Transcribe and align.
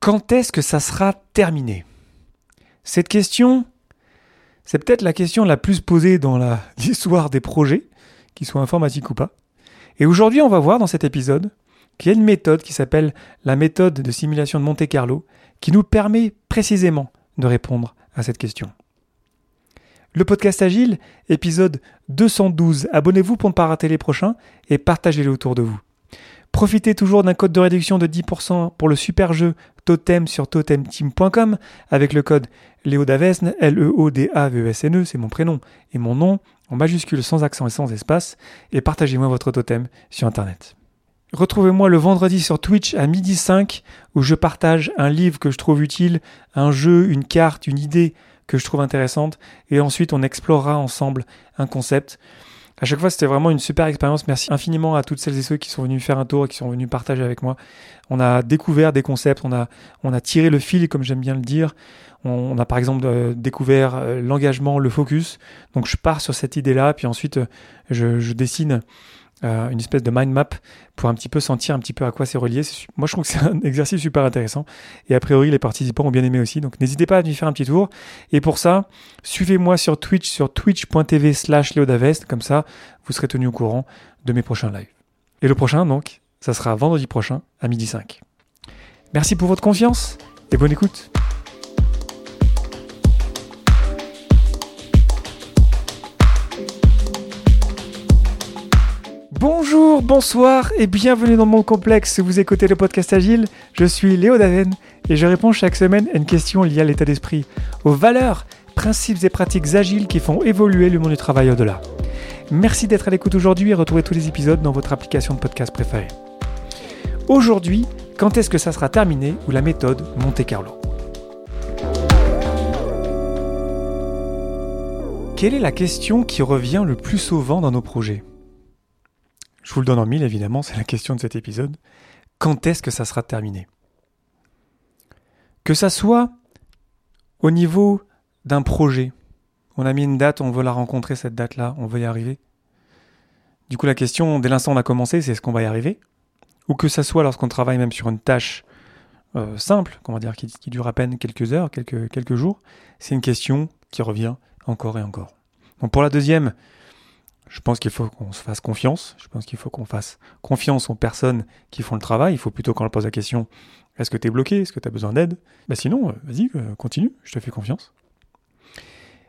Quand 0.00 0.32
est-ce 0.32 0.50
que 0.50 0.62
ça 0.62 0.80
sera 0.80 1.12
terminé? 1.34 1.84
Cette 2.84 3.08
question, 3.08 3.66
c'est 4.64 4.82
peut-être 4.82 5.02
la 5.02 5.12
question 5.12 5.44
la 5.44 5.58
plus 5.58 5.82
posée 5.82 6.18
dans 6.18 6.38
l'histoire 6.78 7.28
des 7.28 7.40
projets, 7.40 7.86
qu'ils 8.34 8.46
soient 8.46 8.62
informatiques 8.62 9.10
ou 9.10 9.14
pas. 9.14 9.32
Et 9.98 10.06
aujourd'hui, 10.06 10.40
on 10.40 10.48
va 10.48 10.58
voir 10.58 10.78
dans 10.78 10.86
cet 10.86 11.04
épisode 11.04 11.50
qu'il 11.98 12.10
y 12.10 12.14
a 12.14 12.18
une 12.18 12.24
méthode 12.24 12.62
qui 12.62 12.72
s'appelle 12.72 13.12
la 13.44 13.56
méthode 13.56 14.00
de 14.00 14.10
simulation 14.10 14.58
de 14.58 14.64
Monte 14.64 14.88
Carlo, 14.88 15.26
qui 15.60 15.70
nous 15.70 15.82
permet 15.82 16.32
précisément 16.48 17.12
de 17.36 17.46
répondre 17.46 17.94
à 18.14 18.22
cette 18.22 18.38
question. 18.38 18.72
Le 20.14 20.24
podcast 20.24 20.62
Agile, 20.62 20.98
épisode 21.28 21.82
212. 22.08 22.88
Abonnez-vous 22.92 23.36
pour 23.36 23.50
ne 23.50 23.54
pas 23.54 23.66
rater 23.66 23.88
les 23.88 23.98
prochains 23.98 24.34
et 24.70 24.78
partagez-les 24.78 25.28
autour 25.28 25.54
de 25.54 25.60
vous. 25.60 25.78
Profitez 26.52 26.94
toujours 26.94 27.22
d'un 27.22 27.34
code 27.34 27.52
de 27.52 27.60
réduction 27.60 27.98
de 27.98 28.06
10% 28.06 28.72
pour 28.76 28.88
le 28.88 28.96
super 28.96 29.32
jeu 29.32 29.54
Totem 29.90 30.28
sur 30.28 30.46
totemteam.com 30.46 31.58
avec 31.90 32.12
le 32.12 32.22
code 32.22 32.46
Léodavesne, 32.84 33.54
L-E-O-D-A-V-E-S-N-E, 33.58 35.04
c'est 35.04 35.18
mon 35.18 35.28
prénom 35.28 35.58
et 35.92 35.98
mon 35.98 36.14
nom, 36.14 36.38
en 36.68 36.76
majuscule 36.76 37.24
sans 37.24 37.42
accent 37.42 37.66
et 37.66 37.70
sans 37.70 37.92
espace, 37.92 38.36
et 38.70 38.82
partagez-moi 38.82 39.26
votre 39.26 39.50
totem 39.50 39.88
sur 40.08 40.28
Internet. 40.28 40.76
Retrouvez-moi 41.32 41.88
le 41.88 41.96
vendredi 41.96 42.40
sur 42.40 42.60
Twitch 42.60 42.94
à 42.94 43.08
midi 43.08 43.34
5 43.34 43.82
où 44.14 44.22
je 44.22 44.36
partage 44.36 44.92
un 44.96 45.10
livre 45.10 45.40
que 45.40 45.50
je 45.50 45.58
trouve 45.58 45.82
utile, 45.82 46.20
un 46.54 46.70
jeu, 46.70 47.10
une 47.10 47.24
carte, 47.24 47.66
une 47.66 47.80
idée 47.80 48.14
que 48.46 48.58
je 48.58 48.64
trouve 48.64 48.82
intéressante, 48.82 49.40
et 49.70 49.80
ensuite 49.80 50.12
on 50.12 50.22
explorera 50.22 50.78
ensemble 50.78 51.24
un 51.58 51.66
concept. 51.66 52.20
À 52.80 52.86
chaque 52.86 52.98
fois, 52.98 53.10
c'était 53.10 53.26
vraiment 53.26 53.50
une 53.50 53.58
super 53.58 53.86
expérience. 53.86 54.26
Merci 54.26 54.52
infiniment 54.52 54.96
à 54.96 55.02
toutes 55.02 55.18
celles 55.18 55.36
et 55.36 55.42
ceux 55.42 55.58
qui 55.58 55.68
sont 55.68 55.82
venus 55.82 56.02
faire 56.02 56.18
un 56.18 56.24
tour 56.24 56.46
et 56.46 56.48
qui 56.48 56.56
sont 56.56 56.70
venus 56.70 56.88
partager 56.88 57.22
avec 57.22 57.42
moi. 57.42 57.56
On 58.08 58.18
a 58.20 58.42
découvert 58.42 58.92
des 58.94 59.02
concepts, 59.02 59.44
on 59.44 59.52
a, 59.52 59.68
on 60.02 60.14
a 60.14 60.20
tiré 60.20 60.48
le 60.48 60.58
fil, 60.58 60.88
comme 60.88 61.02
j'aime 61.02 61.20
bien 61.20 61.34
le 61.34 61.42
dire. 61.42 61.74
On, 62.24 62.58
a 62.58 62.66
par 62.66 62.78
exemple 62.78 63.04
euh, 63.06 63.32
découvert 63.34 63.94
euh, 63.94 64.20
l'engagement, 64.20 64.78
le 64.78 64.90
focus. 64.90 65.38
Donc 65.74 65.86
je 65.86 65.96
pars 65.96 66.20
sur 66.20 66.34
cette 66.34 66.56
idée-là, 66.56 66.92
puis 66.92 67.06
ensuite 67.06 67.38
euh, 67.38 67.46
je, 67.90 68.20
je 68.20 68.32
dessine 68.32 68.80
euh, 69.42 69.70
une 69.70 69.78
espèce 69.78 70.02
de 70.02 70.10
mind 70.10 70.32
map 70.32 70.50
pour 70.96 71.08
un 71.08 71.14
petit 71.14 71.28
peu 71.28 71.40
sentir 71.40 71.74
un 71.74 71.78
petit 71.78 71.92
peu 71.92 72.04
à 72.04 72.12
quoi 72.12 72.26
c'est 72.26 72.38
relié. 72.38 72.62
Moi, 72.96 73.06
je 73.06 73.12
trouve 73.12 73.24
que 73.24 73.30
c'est 73.30 73.42
un 73.42 73.60
exercice 73.64 74.00
super 74.00 74.24
intéressant. 74.24 74.66
Et 75.08 75.14
a 75.14 75.20
priori, 75.20 75.50
les 75.50 75.58
participants 75.58 76.04
ont 76.04 76.10
bien 76.10 76.24
aimé 76.24 76.40
aussi. 76.40 76.60
Donc, 76.60 76.78
n'hésitez 76.80 77.06
pas 77.06 77.18
à 77.18 77.22
venir 77.22 77.36
faire 77.36 77.48
un 77.48 77.52
petit 77.52 77.64
tour. 77.64 77.88
Et 78.32 78.40
pour 78.40 78.58
ça, 78.58 78.88
suivez-moi 79.22 79.76
sur 79.76 79.98
Twitch, 79.98 80.28
sur 80.28 80.52
twitch.tv 80.52 81.32
slash 81.32 81.74
leodavest. 81.74 82.26
Comme 82.26 82.42
ça, 82.42 82.64
vous 83.06 83.12
serez 83.12 83.28
tenu 83.28 83.46
au 83.46 83.52
courant 83.52 83.86
de 84.24 84.32
mes 84.32 84.42
prochains 84.42 84.70
lives. 84.70 84.88
Et 85.42 85.48
le 85.48 85.54
prochain, 85.54 85.86
donc, 85.86 86.20
ça 86.40 86.54
sera 86.54 86.74
vendredi 86.74 87.06
prochain 87.06 87.42
à 87.60 87.68
midi 87.68 87.86
5. 87.86 88.20
Merci 89.14 89.36
pour 89.36 89.48
votre 89.48 89.62
confiance 89.62 90.18
et 90.52 90.56
bonne 90.56 90.72
écoute. 90.72 91.10
Bonjour, 99.40 100.02
bonsoir 100.02 100.70
et 100.76 100.86
bienvenue 100.86 101.34
dans 101.34 101.46
mon 101.46 101.62
complexe. 101.62 102.20
Vous 102.20 102.40
écoutez 102.40 102.68
le 102.68 102.76
podcast 102.76 103.14
Agile. 103.14 103.46
Je 103.72 103.86
suis 103.86 104.18
Léo 104.18 104.36
Daven 104.36 104.74
et 105.08 105.16
je 105.16 105.26
réponds 105.26 105.50
chaque 105.50 105.76
semaine 105.76 106.08
à 106.12 106.18
une 106.18 106.26
question 106.26 106.62
liée 106.62 106.82
à 106.82 106.84
l'état 106.84 107.06
d'esprit, 107.06 107.46
aux 107.84 107.94
valeurs, 107.94 108.44
principes 108.74 109.24
et 109.24 109.30
pratiques 109.30 109.74
agiles 109.74 110.08
qui 110.08 110.20
font 110.20 110.42
évoluer 110.42 110.90
le 110.90 110.98
monde 110.98 111.12
du 111.12 111.16
travail 111.16 111.50
au-delà. 111.50 111.80
Merci 112.50 112.86
d'être 112.86 113.08
à 113.08 113.10
l'écoute 113.10 113.34
aujourd'hui 113.34 113.70
et 113.70 113.74
retrouvez 113.74 114.02
tous 114.02 114.12
les 114.12 114.28
épisodes 114.28 114.60
dans 114.60 114.72
votre 114.72 114.92
application 114.92 115.32
de 115.32 115.40
podcast 115.40 115.72
préférée. 115.72 116.08
Aujourd'hui, 117.26 117.86
quand 118.18 118.36
est-ce 118.36 118.50
que 118.50 118.58
ça 118.58 118.72
sera 118.72 118.90
terminé 118.90 119.36
ou 119.48 119.52
la 119.52 119.62
méthode 119.62 120.04
Monte 120.18 120.44
Carlo? 120.44 120.78
Quelle 125.34 125.54
est 125.54 125.58
la 125.58 125.72
question 125.72 126.24
qui 126.24 126.42
revient 126.42 126.84
le 126.86 126.94
plus 126.94 127.16
souvent 127.16 127.62
dans 127.62 127.70
nos 127.70 127.80
projets? 127.80 128.22
Je 129.70 129.74
vous 129.76 129.82
le 129.82 129.86
donne 129.86 130.00
en 130.00 130.06
mille, 130.06 130.24
évidemment, 130.24 130.62
c'est 130.62 130.76
la 130.76 130.82
question 130.82 131.14
de 131.14 131.20
cet 131.20 131.36
épisode. 131.36 131.76
Quand 132.38 132.66
est-ce 132.66 132.82
que 132.82 132.90
ça 132.90 133.04
sera 133.04 133.22
terminé? 133.22 133.68
Que 135.62 135.74
ça 135.74 135.90
soit 135.90 136.32
au 137.38 137.52
niveau 137.52 138.02
d'un 138.44 138.62
projet, 138.62 139.12
on 139.76 139.86
a 139.86 139.92
mis 139.92 140.02
une 140.02 140.18
date, 140.18 140.40
on 140.40 140.50
veut 140.50 140.64
la 140.64 140.72
rencontrer, 140.72 141.14
cette 141.14 141.36
date-là, 141.36 141.76
on 141.78 141.86
veut 141.86 142.00
y 142.00 142.04
arriver. 142.04 142.40
Du 143.68 143.76
coup, 143.76 143.86
la 143.86 143.94
question, 143.94 144.40
dès 144.40 144.48
l'instant 144.48 144.72
où 144.72 144.74
on 144.74 144.76
a 144.76 144.82
commencé, 144.82 145.22
c'est 145.22 145.30
est-ce 145.30 145.40
qu'on 145.40 145.52
va 145.52 145.62
y 145.62 145.66
arriver? 145.66 146.00
Ou 146.66 146.74
que 146.74 146.88
ça 146.88 147.04
soit 147.04 147.22
lorsqu'on 147.22 147.46
travaille 147.46 147.78
même 147.78 147.92
sur 147.92 148.08
une 148.08 148.18
tâche 148.18 148.64
euh, 149.36 149.56
simple, 149.56 150.00
dire, 150.18 150.34
qui, 150.34 150.48
qui, 150.48 150.70
dure 150.70 150.88
à 150.88 150.92
peine 150.92 151.16
quelques 151.16 151.52
heures, 151.52 151.70
quelques, 151.70 152.10
quelques 152.10 152.34
jours, 152.34 152.58
c'est 152.98 153.14
une 153.14 153.20
question 153.20 153.68
qui 153.92 154.02
revient 154.02 154.34
encore 154.66 154.98
et 154.98 155.02
encore. 155.02 155.36
Donc 155.80 155.92
pour 155.92 156.02
la 156.02 156.10
deuxième, 156.10 156.54
je 157.50 157.60
pense 157.60 157.80
qu'il 157.80 157.90
faut 157.90 158.08
qu'on 158.08 158.32
se 158.32 158.42
fasse 158.42 158.60
confiance. 158.60 159.16
Je 159.18 159.26
pense 159.28 159.44
qu'il 159.44 159.58
faut 159.58 159.70
qu'on 159.70 159.84
fasse 159.84 160.18
confiance 160.40 160.88
aux 160.88 160.94
personnes 160.94 161.44
qui 161.70 161.82
font 161.82 161.96
le 161.96 162.00
travail. 162.00 162.32
Il 162.32 162.38
faut 162.38 162.52
plutôt 162.52 162.72
qu'on 162.72 162.84
leur 162.84 162.92
pose 162.92 163.04
la 163.04 163.10
question 163.10 163.48
est-ce 163.98 164.08
que 164.08 164.16
tu 164.16 164.28
es 164.28 164.30
bloqué? 164.30 164.62
Est-ce 164.62 164.72
que 164.72 164.80
tu 164.80 164.88
as 164.88 164.90
besoin 164.90 165.12
d'aide? 165.12 165.36
Bah 165.68 165.74
Sinon, 165.74 166.08
euh, 166.08 166.12
vas-y, 166.22 166.48
euh, 166.54 166.74
continue, 166.76 167.12
je 167.22 167.32
te 167.32 167.40
fais 167.40 167.50
confiance. 167.50 167.92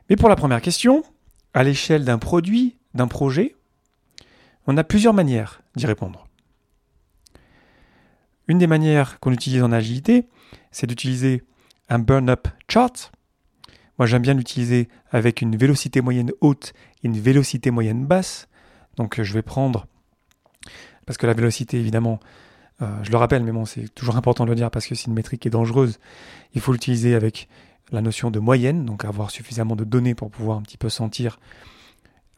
Mais 0.10 0.16
pour 0.16 0.30
la 0.30 0.38
première 0.38 0.62
question, 0.62 1.04
à 1.54 1.64
l'échelle 1.64 2.06
d'un 2.06 2.20
produit, 2.20 2.78
d'un 2.94 3.08
projet, 3.08 3.56
on 4.68 4.78
a 4.78 4.86
plusieurs 4.86 5.14
manières 5.14 5.62
d'y 5.76 5.88
répondre. 5.88 6.28
Une 8.48 8.60
des 8.60 8.68
manières 8.68 9.20
qu'on 9.20 9.34
utilise 9.34 9.62
en 9.62 9.74
agilité, 9.74 10.30
c'est 10.72 10.88
d'utiliser 10.88 11.44
un 11.90 12.00
burn-up 12.00 12.48
chart. 12.70 13.12
Moi, 14.02 14.08
j'aime 14.08 14.24
bien 14.24 14.34
l'utiliser 14.34 14.90
avec 15.12 15.44
une 15.44 15.56
vélocité 15.56 16.02
moyenne 16.02 16.32
haute 16.42 16.74
et 17.04 17.08
une 17.08 17.20
vélocité 17.20 17.70
moyenne 17.70 18.04
basse. 18.04 18.48
Donc, 18.98 19.20
euh, 19.20 19.24
je 19.24 19.32
vais 19.32 19.44
prendre, 19.44 19.86
parce 21.06 21.20
que 21.20 21.28
la 21.28 21.36
vélocité, 21.36 21.80
évidemment, 21.80 22.20
euh, 22.82 22.88
je 23.04 23.12
le 23.12 23.18
rappelle, 23.18 23.44
mais 23.44 23.52
bon, 23.52 23.66
c'est 23.66 23.94
toujours 23.94 24.18
important 24.18 24.46
de 24.46 24.50
le 24.50 24.56
dire 24.56 24.72
parce 24.72 24.88
que 24.88 24.96
c'est 24.96 25.06
une 25.06 25.14
métrique 25.14 25.46
est 25.46 25.52
dangereuse. 25.52 26.00
Il 26.56 26.62
faut 26.62 26.74
l'utiliser 26.74 27.14
avec 27.14 27.48
la 27.92 28.02
notion 28.02 28.32
de 28.32 28.40
moyenne, 28.40 28.86
donc 28.86 29.06
avoir 29.06 29.30
suffisamment 29.30 29.76
de 29.76 29.84
données 29.84 30.16
pour 30.16 30.32
pouvoir 30.32 30.58
un 30.58 30.64
petit 30.64 30.80
peu 30.80 30.90
sentir 30.90 31.40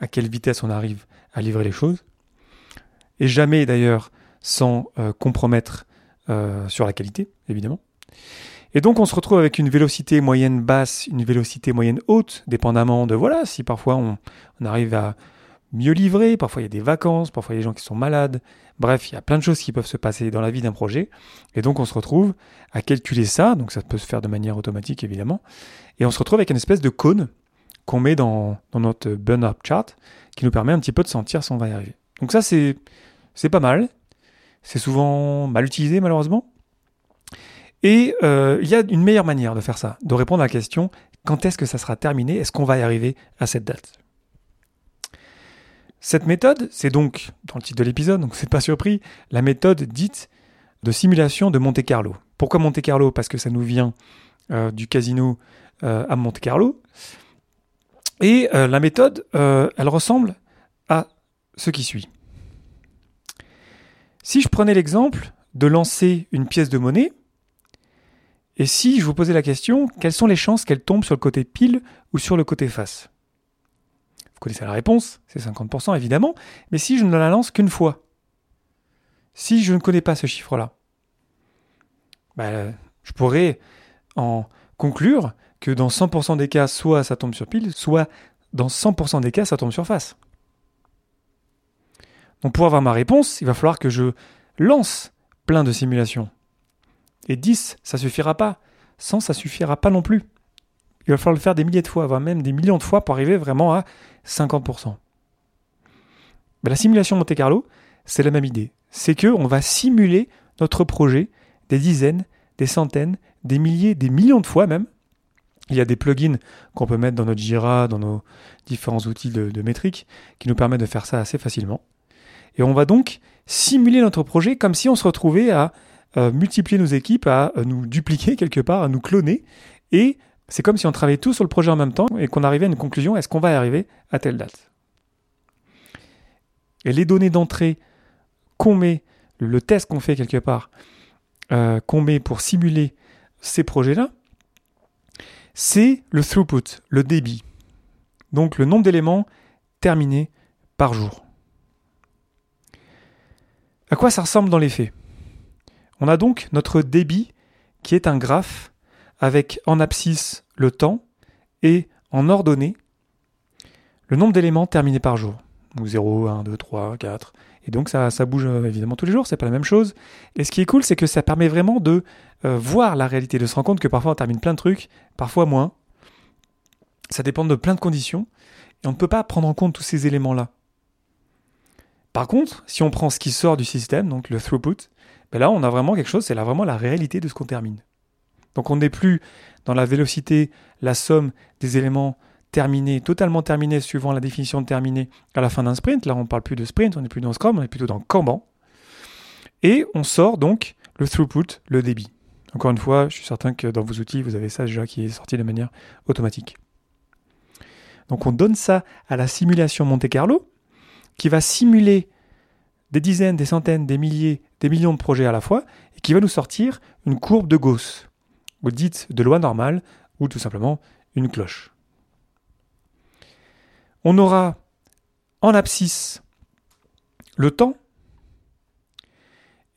à 0.02 0.10
quelle 0.10 0.28
vitesse 0.28 0.64
on 0.64 0.70
arrive 0.70 1.06
à 1.32 1.42
livrer 1.42 1.64
les 1.64 1.72
choses. 1.72 2.04
Et 3.22 3.30
jamais 3.30 3.66
d'ailleurs 3.66 4.12
sans 4.42 4.88
euh, 5.00 5.14
compromettre 5.14 5.86
sur 6.68 6.86
la 6.86 6.92
qualité, 6.92 7.30
évidemment. 7.48 7.80
Et 8.76 8.82
donc 8.82 9.00
on 9.00 9.06
se 9.06 9.14
retrouve 9.14 9.38
avec 9.38 9.60
une 9.60 9.70
vélocité 9.70 10.20
moyenne 10.20 10.62
basse, 10.62 11.06
une 11.08 11.24
vélocité 11.24 11.74
moyenne 11.74 12.00
haute, 12.08 12.44
dépendamment 12.48 13.06
de 13.06 13.14
voilà, 13.14 13.46
si 13.46 13.64
parfois 13.64 13.96
on, 13.96 14.18
arrive 14.66 14.96
à 14.96 15.16
mieux 15.74 15.92
livrer, 15.92 16.38
parfois 16.38 16.62
il 16.62 16.66
y 16.66 16.68
a 16.68 16.70
des 16.70 16.80
vacances, 16.80 17.30
parfois 17.30 17.54
il 17.54 17.58
y 17.58 17.60
a 17.60 17.62
des 17.62 17.66
gens 17.66 17.74
qui 17.74 17.84
sont 17.84 17.94
malades, 17.94 18.42
bref, 18.80 19.12
il 19.12 19.16
y 19.16 19.18
a 19.18 19.22
plein 19.22 19.38
de 19.38 19.44
choses 19.44 19.60
qui 19.60 19.72
peuvent 19.72 19.86
se 19.86 19.98
passer 19.98 20.32
dans 20.32 20.42
la 20.42 20.50
vie 20.50 20.62
d'un 20.62 20.72
projet, 20.72 21.10
et 21.54 21.62
donc 21.62 21.80
on 21.80 21.86
se 21.86 21.94
retrouve 21.94 22.34
à 22.72 22.82
calculer 22.82 23.26
ça, 23.26 23.54
donc 23.54 23.72
ça 23.72 23.82
peut 23.82 24.00
se 24.00 24.08
faire 24.08 24.22
de 24.22 24.28
manière 24.28 24.58
automatique 24.58 25.04
évidemment, 25.04 25.42
et 26.00 26.06
on 26.06 26.12
se 26.12 26.18
retrouve 26.18 26.40
avec 26.40 26.50
une 26.50 26.58
espèce 26.58 26.82
de 26.82 26.90
cône 26.90 27.28
qu'on 27.86 28.00
met 28.00 28.16
dans, 28.16 28.58
dans 28.72 28.80
notre 28.80 29.12
burn-up 29.12 29.60
chart, 29.64 29.96
qui 30.36 30.46
nous 30.46 30.52
permet 30.52 30.74
un 30.74 30.80
petit 30.80 30.94
peu 30.94 31.04
de 31.04 31.08
sentir 31.08 31.44
si 31.44 31.52
on 31.52 31.58
va 31.58 31.68
y 31.68 31.74
arriver. 31.74 31.96
Donc 32.22 32.32
ça 32.32 32.42
c'est, 32.42 32.78
c'est 33.36 33.50
pas 33.50 33.60
mal, 33.60 33.90
c'est 34.64 34.80
souvent 34.80 35.46
mal 35.48 35.66
utilisé 35.66 36.00
malheureusement, 36.00 36.53
et 37.84 38.16
euh, 38.24 38.60
il 38.62 38.70
y 38.70 38.76
a 38.76 38.82
une 38.90 39.04
meilleure 39.04 39.26
manière 39.26 39.54
de 39.54 39.62
faire 39.62 39.78
ça, 39.78 39.98
de 40.02 40.14
répondre 40.14 40.42
à 40.42 40.46
la 40.46 40.50
question 40.50 40.90
quand 41.26 41.46
est-ce 41.46 41.58
que 41.58 41.66
ça 41.66 41.78
sera 41.78 41.96
terminé? 41.96 42.38
Est-ce 42.38 42.52
qu'on 42.52 42.64
va 42.64 42.78
y 42.78 42.82
arriver 42.82 43.16
à 43.40 43.46
cette 43.46 43.66
date? 43.66 44.00
Cette 46.00 46.26
méthode, 46.26 46.68
c'est 46.72 46.90
donc, 46.90 47.30
dans 47.46 47.56
le 47.56 47.62
titre 47.62 47.78
de 47.78 47.84
l'épisode, 47.84 48.20
donc 48.20 48.36
c'est 48.36 48.50
pas 48.50 48.60
surpris, 48.60 49.00
la 49.32 49.42
méthode 49.42 49.84
dite 49.84 50.30
de 50.84 50.92
simulation 50.92 51.50
de 51.50 51.60
Monte 51.60 51.84
Carlo. 51.84 52.16
Pourquoi 52.38 52.60
Monte 52.60 52.82
Carlo? 52.82 53.12
Parce 53.12 53.30
que 53.30 53.38
ça 53.38 53.50
nous 53.50 53.62
vient 53.62 53.94
euh, 54.52 54.72
du 54.72 54.88
casino 54.88 55.38
euh, 55.84 56.06
à 56.10 56.18
Monte 56.18 56.40
Carlo. 56.40 56.82
Et 58.22 58.48
la 58.54 58.80
méthode, 58.80 59.26
elle 59.34 59.90
ressemble 59.90 60.36
à 60.88 61.08
ce 61.58 61.72
qui 61.72 61.84
suit. 61.84 62.08
Si 64.22 64.40
je 64.40 64.48
prenais 64.48 64.74
l'exemple 64.74 65.34
de 65.56 65.68
lancer 65.68 66.28
une 66.32 66.48
pièce 66.48 66.70
de 66.70 66.78
monnaie, 66.78 67.12
et 68.58 68.66
si 68.66 69.00
je 69.00 69.06
vous 69.06 69.14
posais 69.14 69.34
la 69.34 69.42
question, 69.42 69.88
quelles 70.00 70.14
sont 70.14 70.28
les 70.28 70.36
chances 70.36 70.66
qu'elle 70.66 70.82
tombe 70.82 71.04
sur 71.04 71.16
le 71.16 71.20
côté 71.20 71.44
pile 71.44 71.82
ou 72.14 72.20
sur 72.20 72.38
le 72.38 72.44
côté 72.44 72.68
face? 72.68 73.10
Vous 74.34 74.40
connaissez 74.40 74.66
la 74.66 74.72
réponse, 74.72 75.22
c'est 75.28 75.40
50% 75.40 75.96
évidemment, 75.96 76.36
mais 76.72 76.78
si 76.78 76.98
je 76.98 77.06
ne 77.06 77.18
la 77.18 77.30
lance 77.30 77.50
qu'une 77.50 77.70
fois, 77.70 78.04
si 79.34 79.64
je 79.64 79.74
ne 79.74 79.80
connais 79.80 80.02
pas 80.02 80.16
ce 80.16 80.28
chiffre-là, 80.28 80.76
ben, 82.36 82.76
je 83.04 83.12
pourrais 83.14 83.60
en 84.16 84.46
conclure 84.78 85.34
que 85.60 85.72
dans 85.72 85.88
100% 85.88 86.38
des 86.38 86.50
cas, 86.50 86.68
soit 86.68 87.04
ça 87.04 87.16
tombe 87.16 87.34
sur 87.34 87.48
pile, 87.48 87.74
soit 87.74 88.10
dans 88.54 88.68
100% 88.68 89.22
des 89.22 89.32
cas, 89.32 89.46
ça 89.46 89.58
tombe 89.58 89.72
sur 89.72 89.88
face. 89.88 90.16
Donc 92.42 92.54
pour 92.54 92.66
avoir 92.66 92.82
ma 92.82 92.92
réponse, 92.92 93.42
il 93.42 93.48
va 93.48 93.54
falloir 93.54 93.80
que 93.80 93.90
je 93.90 94.12
lance 94.60 95.14
plein 95.46 95.64
de 95.64 95.72
simulations. 95.72 96.30
Et 97.30 97.36
10, 97.36 97.78
ça 97.84 97.98
suffira 97.98 98.36
pas. 98.36 98.60
100, 98.98 99.22
ça 99.22 99.34
suffira 99.34 99.78
pas 99.78 99.90
non 99.90 100.02
plus. 100.02 100.24
Il 101.08 101.12
va 101.12 101.18
falloir 101.18 101.36
le 101.36 101.42
faire 101.42 101.56
des 101.56 101.64
milliers 101.64 101.82
de 101.82 101.88
fois, 101.88 102.08
voire 102.08 102.22
même 102.22 102.42
des 102.42 102.54
millions 102.54 102.78
de 102.78 102.84
fois 102.84 103.04
pour 103.04 103.16
arriver 103.16 103.38
vraiment 103.38 103.74
à 103.74 103.84
50%. 104.26 104.96
Ben, 106.64 106.70
la 106.70 106.76
simulation 106.76 107.18
Monte 107.18 107.36
Carlo, 107.36 107.66
c'est 108.06 108.24
la 108.24 108.32
même 108.32 108.46
idée. 108.46 108.72
C'est 108.90 109.16
que 109.16 109.28
on 109.28 109.48
va 109.48 109.62
simuler 109.62 110.30
notre 110.62 110.84
projet 110.84 111.30
des 111.70 111.80
dizaines, 111.80 112.26
des 112.58 112.68
centaines, 112.68 113.18
des 113.44 113.60
milliers, 113.60 113.96
des 113.96 114.10
millions 114.10 114.40
de 114.40 114.48
fois 114.48 114.68
même. 114.68 114.86
Il 115.70 115.76
y 115.78 115.82
a 115.82 115.86
des 115.86 115.96
plugins 115.96 116.38
qu'on 116.76 116.86
peut 116.86 116.98
mettre 116.98 117.16
dans 117.16 117.26
notre 117.26 117.42
Jira, 117.42 117.88
dans 117.88 118.00
nos 118.00 118.22
différents 118.66 119.00
outils 119.00 119.30
de, 119.30 119.50
de 119.50 119.62
métrique, 119.62 120.08
qui 120.40 120.50
nous 120.50 120.56
permettent 120.56 120.82
de 120.82 120.86
faire 120.86 121.06
ça 121.06 121.20
assez 121.20 121.38
facilement. 121.38 121.82
Et 122.58 122.64
on 122.64 122.74
va 122.74 122.86
donc 122.86 123.20
simuler 123.46 124.02
notre 124.02 124.24
projet 124.24 124.58
comme 124.58 124.76
si 124.76 124.90
on 124.90 124.96
se 124.96 125.04
retrouvait 125.06 125.52
à 125.52 125.74
euh, 126.18 126.32
multiplier 126.32 126.80
nos 126.80 126.86
équipes, 126.86 127.28
à 127.28 127.52
euh, 127.58 127.64
nous 127.64 127.86
dupliquer 127.88 128.36
quelque 128.36 128.60
part, 128.60 128.84
à 128.84 128.88
nous 128.88 129.02
cloner. 129.02 129.44
Et 129.92 130.18
c'est 130.48 130.62
comme 130.62 130.78
si 130.78 130.86
on 130.86 130.92
travaillait 130.92 131.18
tous 131.18 131.34
sur 131.34 131.44
le 131.44 131.50
projet 131.50 131.72
en 131.72 131.76
même 131.76 131.94
temps 131.94 132.08
et 132.20 132.28
qu'on 132.28 132.44
arrivait 132.44 132.66
à 132.66 132.70
une 132.70 132.76
conclusion, 132.76 133.16
est-ce 133.18 133.28
qu'on 133.28 133.40
va 133.40 133.58
arriver 133.58 133.88
à 134.12 134.20
telle 134.20 134.38
date? 134.38 134.72
Et 136.86 136.94
les 136.94 137.06
données 137.06 137.30
d'entrée 137.30 137.80
qu'on 138.58 138.76
met, 138.76 139.04
le 139.40 139.62
test 139.62 139.88
qu'on 139.88 140.00
fait 140.00 140.16
quelque 140.16 140.38
part, 140.38 140.70
euh, 141.52 141.80
qu'on 141.80 142.02
met 142.02 142.20
pour 142.20 142.42
simuler 142.42 142.94
ces 143.42 143.64
projets-là, 143.64 144.10
c'est 145.54 146.04
le 146.12 146.24
throughput, 146.24 146.82
le 146.90 147.04
débit. 147.04 147.44
Donc 148.32 148.58
le 148.58 148.66
nombre 148.66 148.84
d'éléments 148.84 149.26
terminés 149.82 150.32
par 150.78 150.94
jour. 150.94 151.26
À 153.90 153.96
quoi 153.96 154.10
ça 154.10 154.22
ressemble 154.22 154.50
dans 154.50 154.58
les 154.58 154.70
faits? 154.70 154.92
On 156.04 156.10
a 156.10 156.18
donc 156.18 156.50
notre 156.52 156.82
débit 156.82 157.32
qui 157.82 157.96
est 157.96 158.08
un 158.08 158.18
graphe 158.18 158.74
avec 159.22 159.62
en 159.66 159.80
abscisse 159.80 160.44
le 160.58 160.70
temps 160.70 161.06
et 161.62 161.88
en 162.12 162.28
ordonnée 162.28 162.76
le 164.10 164.18
nombre 164.18 164.34
d'éléments 164.34 164.68
terminés 164.68 165.00
par 165.00 165.16
jour. 165.16 165.36
Donc 165.76 165.88
0, 165.88 166.28
1, 166.28 166.44
2, 166.44 166.58
3, 166.58 166.98
4. 166.98 167.32
Et 167.66 167.72
donc 167.72 167.88
ça, 167.88 168.12
ça 168.12 168.26
bouge 168.26 168.46
euh, 168.46 168.66
évidemment 168.66 168.98
tous 168.98 169.06
les 169.06 169.14
jours, 169.14 169.28
c'est 169.28 169.38
pas 169.38 169.46
la 169.46 169.54
même 169.54 169.64
chose. 169.64 169.96
Et 170.36 170.44
ce 170.44 170.52
qui 170.52 170.60
est 170.60 170.66
cool, 170.66 170.84
c'est 170.84 170.98
que 170.98 171.08
ça 171.08 171.24
permet 171.24 171.48
vraiment 171.48 171.80
de 171.80 172.04
euh, 172.44 172.58
voir 172.58 172.98
la 172.98 173.08
réalité, 173.08 173.40
de 173.40 173.46
se 173.46 173.56
rendre 173.56 173.68
compte 173.68 173.80
que 173.80 173.88
parfois 173.88 174.12
on 174.12 174.16
termine 174.16 174.42
plein 174.42 174.52
de 174.52 174.58
trucs, 174.58 174.90
parfois 175.16 175.46
moins. 175.46 175.72
Ça 177.12 177.24
dépend 177.24 177.46
de 177.46 177.56
plein 177.56 177.76
de 177.76 177.80
conditions. 177.80 178.28
Et 178.84 178.88
on 178.88 178.92
ne 178.92 178.98
peut 178.98 179.08
pas 179.08 179.24
prendre 179.24 179.48
en 179.48 179.54
compte 179.54 179.72
tous 179.72 179.84
ces 179.84 180.06
éléments-là. 180.06 180.50
Par 182.12 182.28
contre, 182.28 182.66
si 182.68 182.84
on 182.84 182.92
prend 182.92 183.10
ce 183.10 183.20
qui 183.20 183.32
sort 183.32 183.56
du 183.56 183.64
système, 183.64 184.10
donc 184.10 184.30
le 184.30 184.42
throughput, 184.42 184.90
là 185.40 185.50
on 185.50 185.64
a 185.64 185.70
vraiment 185.70 185.96
quelque 185.96 186.10
chose, 186.10 186.26
c'est 186.26 186.36
là 186.36 186.44
vraiment 186.44 186.64
la 186.64 186.78
réalité 186.78 187.20
de 187.20 187.28
ce 187.28 187.34
qu'on 187.34 187.46
termine. 187.46 187.84
Donc 188.56 188.70
on 188.70 188.76
n'est 188.76 188.90
plus 188.90 189.22
dans 189.66 189.74
la 189.74 189.86
vélocité, 189.86 190.52
la 190.82 190.94
somme 190.94 191.32
des 191.60 191.78
éléments 191.78 192.18
terminés, 192.52 193.02
totalement 193.02 193.42
terminés 193.42 193.80
suivant 193.80 194.12
la 194.12 194.20
définition 194.20 194.62
de 194.62 194.68
terminé 194.68 195.10
à 195.34 195.42
la 195.42 195.50
fin 195.50 195.64
d'un 195.64 195.76
sprint. 195.76 196.06
Là 196.06 196.16
on 196.16 196.22
ne 196.22 196.28
parle 196.28 196.44
plus 196.44 196.56
de 196.56 196.66
sprint, 196.66 196.98
on 196.98 197.02
n'est 197.02 197.10
plus 197.10 197.22
dans 197.22 197.34
Scrum, 197.34 197.58
on 197.58 197.64
est 197.64 197.68
plutôt 197.68 197.88
dans 197.88 198.00
Kanban. 198.00 198.46
Et 199.64 199.86
on 199.96 200.04
sort 200.04 200.38
donc 200.38 200.76
le 201.00 201.08
throughput, 201.08 201.62
le 201.68 201.82
débit. 201.82 202.12
Encore 202.54 202.70
une 202.70 202.78
fois, 202.78 203.10
je 203.10 203.16
suis 203.16 203.26
certain 203.26 203.54
que 203.54 203.68
dans 203.68 203.82
vos 203.82 203.96
outils, 203.96 204.22
vous 204.22 204.36
avez 204.36 204.50
ça 204.50 204.66
déjà 204.66 204.86
qui 204.86 205.06
est 205.06 205.10
sorti 205.10 205.38
de 205.38 205.44
manière 205.44 205.70
automatique. 206.06 206.56
Donc 208.10 208.28
on 208.28 208.32
donne 208.32 208.56
ça 208.56 208.84
à 209.08 209.18
la 209.18 209.28
simulation 209.28 209.86
Monte 209.86 210.08
Carlo, 210.08 210.52
qui 211.18 211.30
va 211.30 211.42
simuler 211.42 212.10
des 212.94 213.02
dizaines, 213.02 213.36
des 213.36 213.46
centaines, 213.46 213.88
des 213.88 213.98
milliers, 213.98 214.44
des 214.60 214.70
millions 214.70 214.94
de 214.94 215.00
projets 215.00 215.26
à 215.26 215.32
la 215.32 215.42
fois, 215.42 215.66
et 215.98 216.00
qui 216.00 216.14
va 216.14 216.20
nous 216.20 216.28
sortir 216.28 216.80
une 217.08 217.20
courbe 217.20 217.48
de 217.48 217.58
Gauss, 217.58 218.08
ou 218.62 218.70
dite 218.70 219.08
de 219.10 219.24
loi 219.24 219.40
normale, 219.40 219.82
ou 220.20 220.28
tout 220.28 220.38
simplement 220.38 220.80
une 221.16 221.28
cloche. 221.28 221.72
On 224.04 224.16
aura 224.20 224.58
en 225.42 225.56
abscisse 225.56 226.22
le 227.36 227.50
temps, 227.50 227.76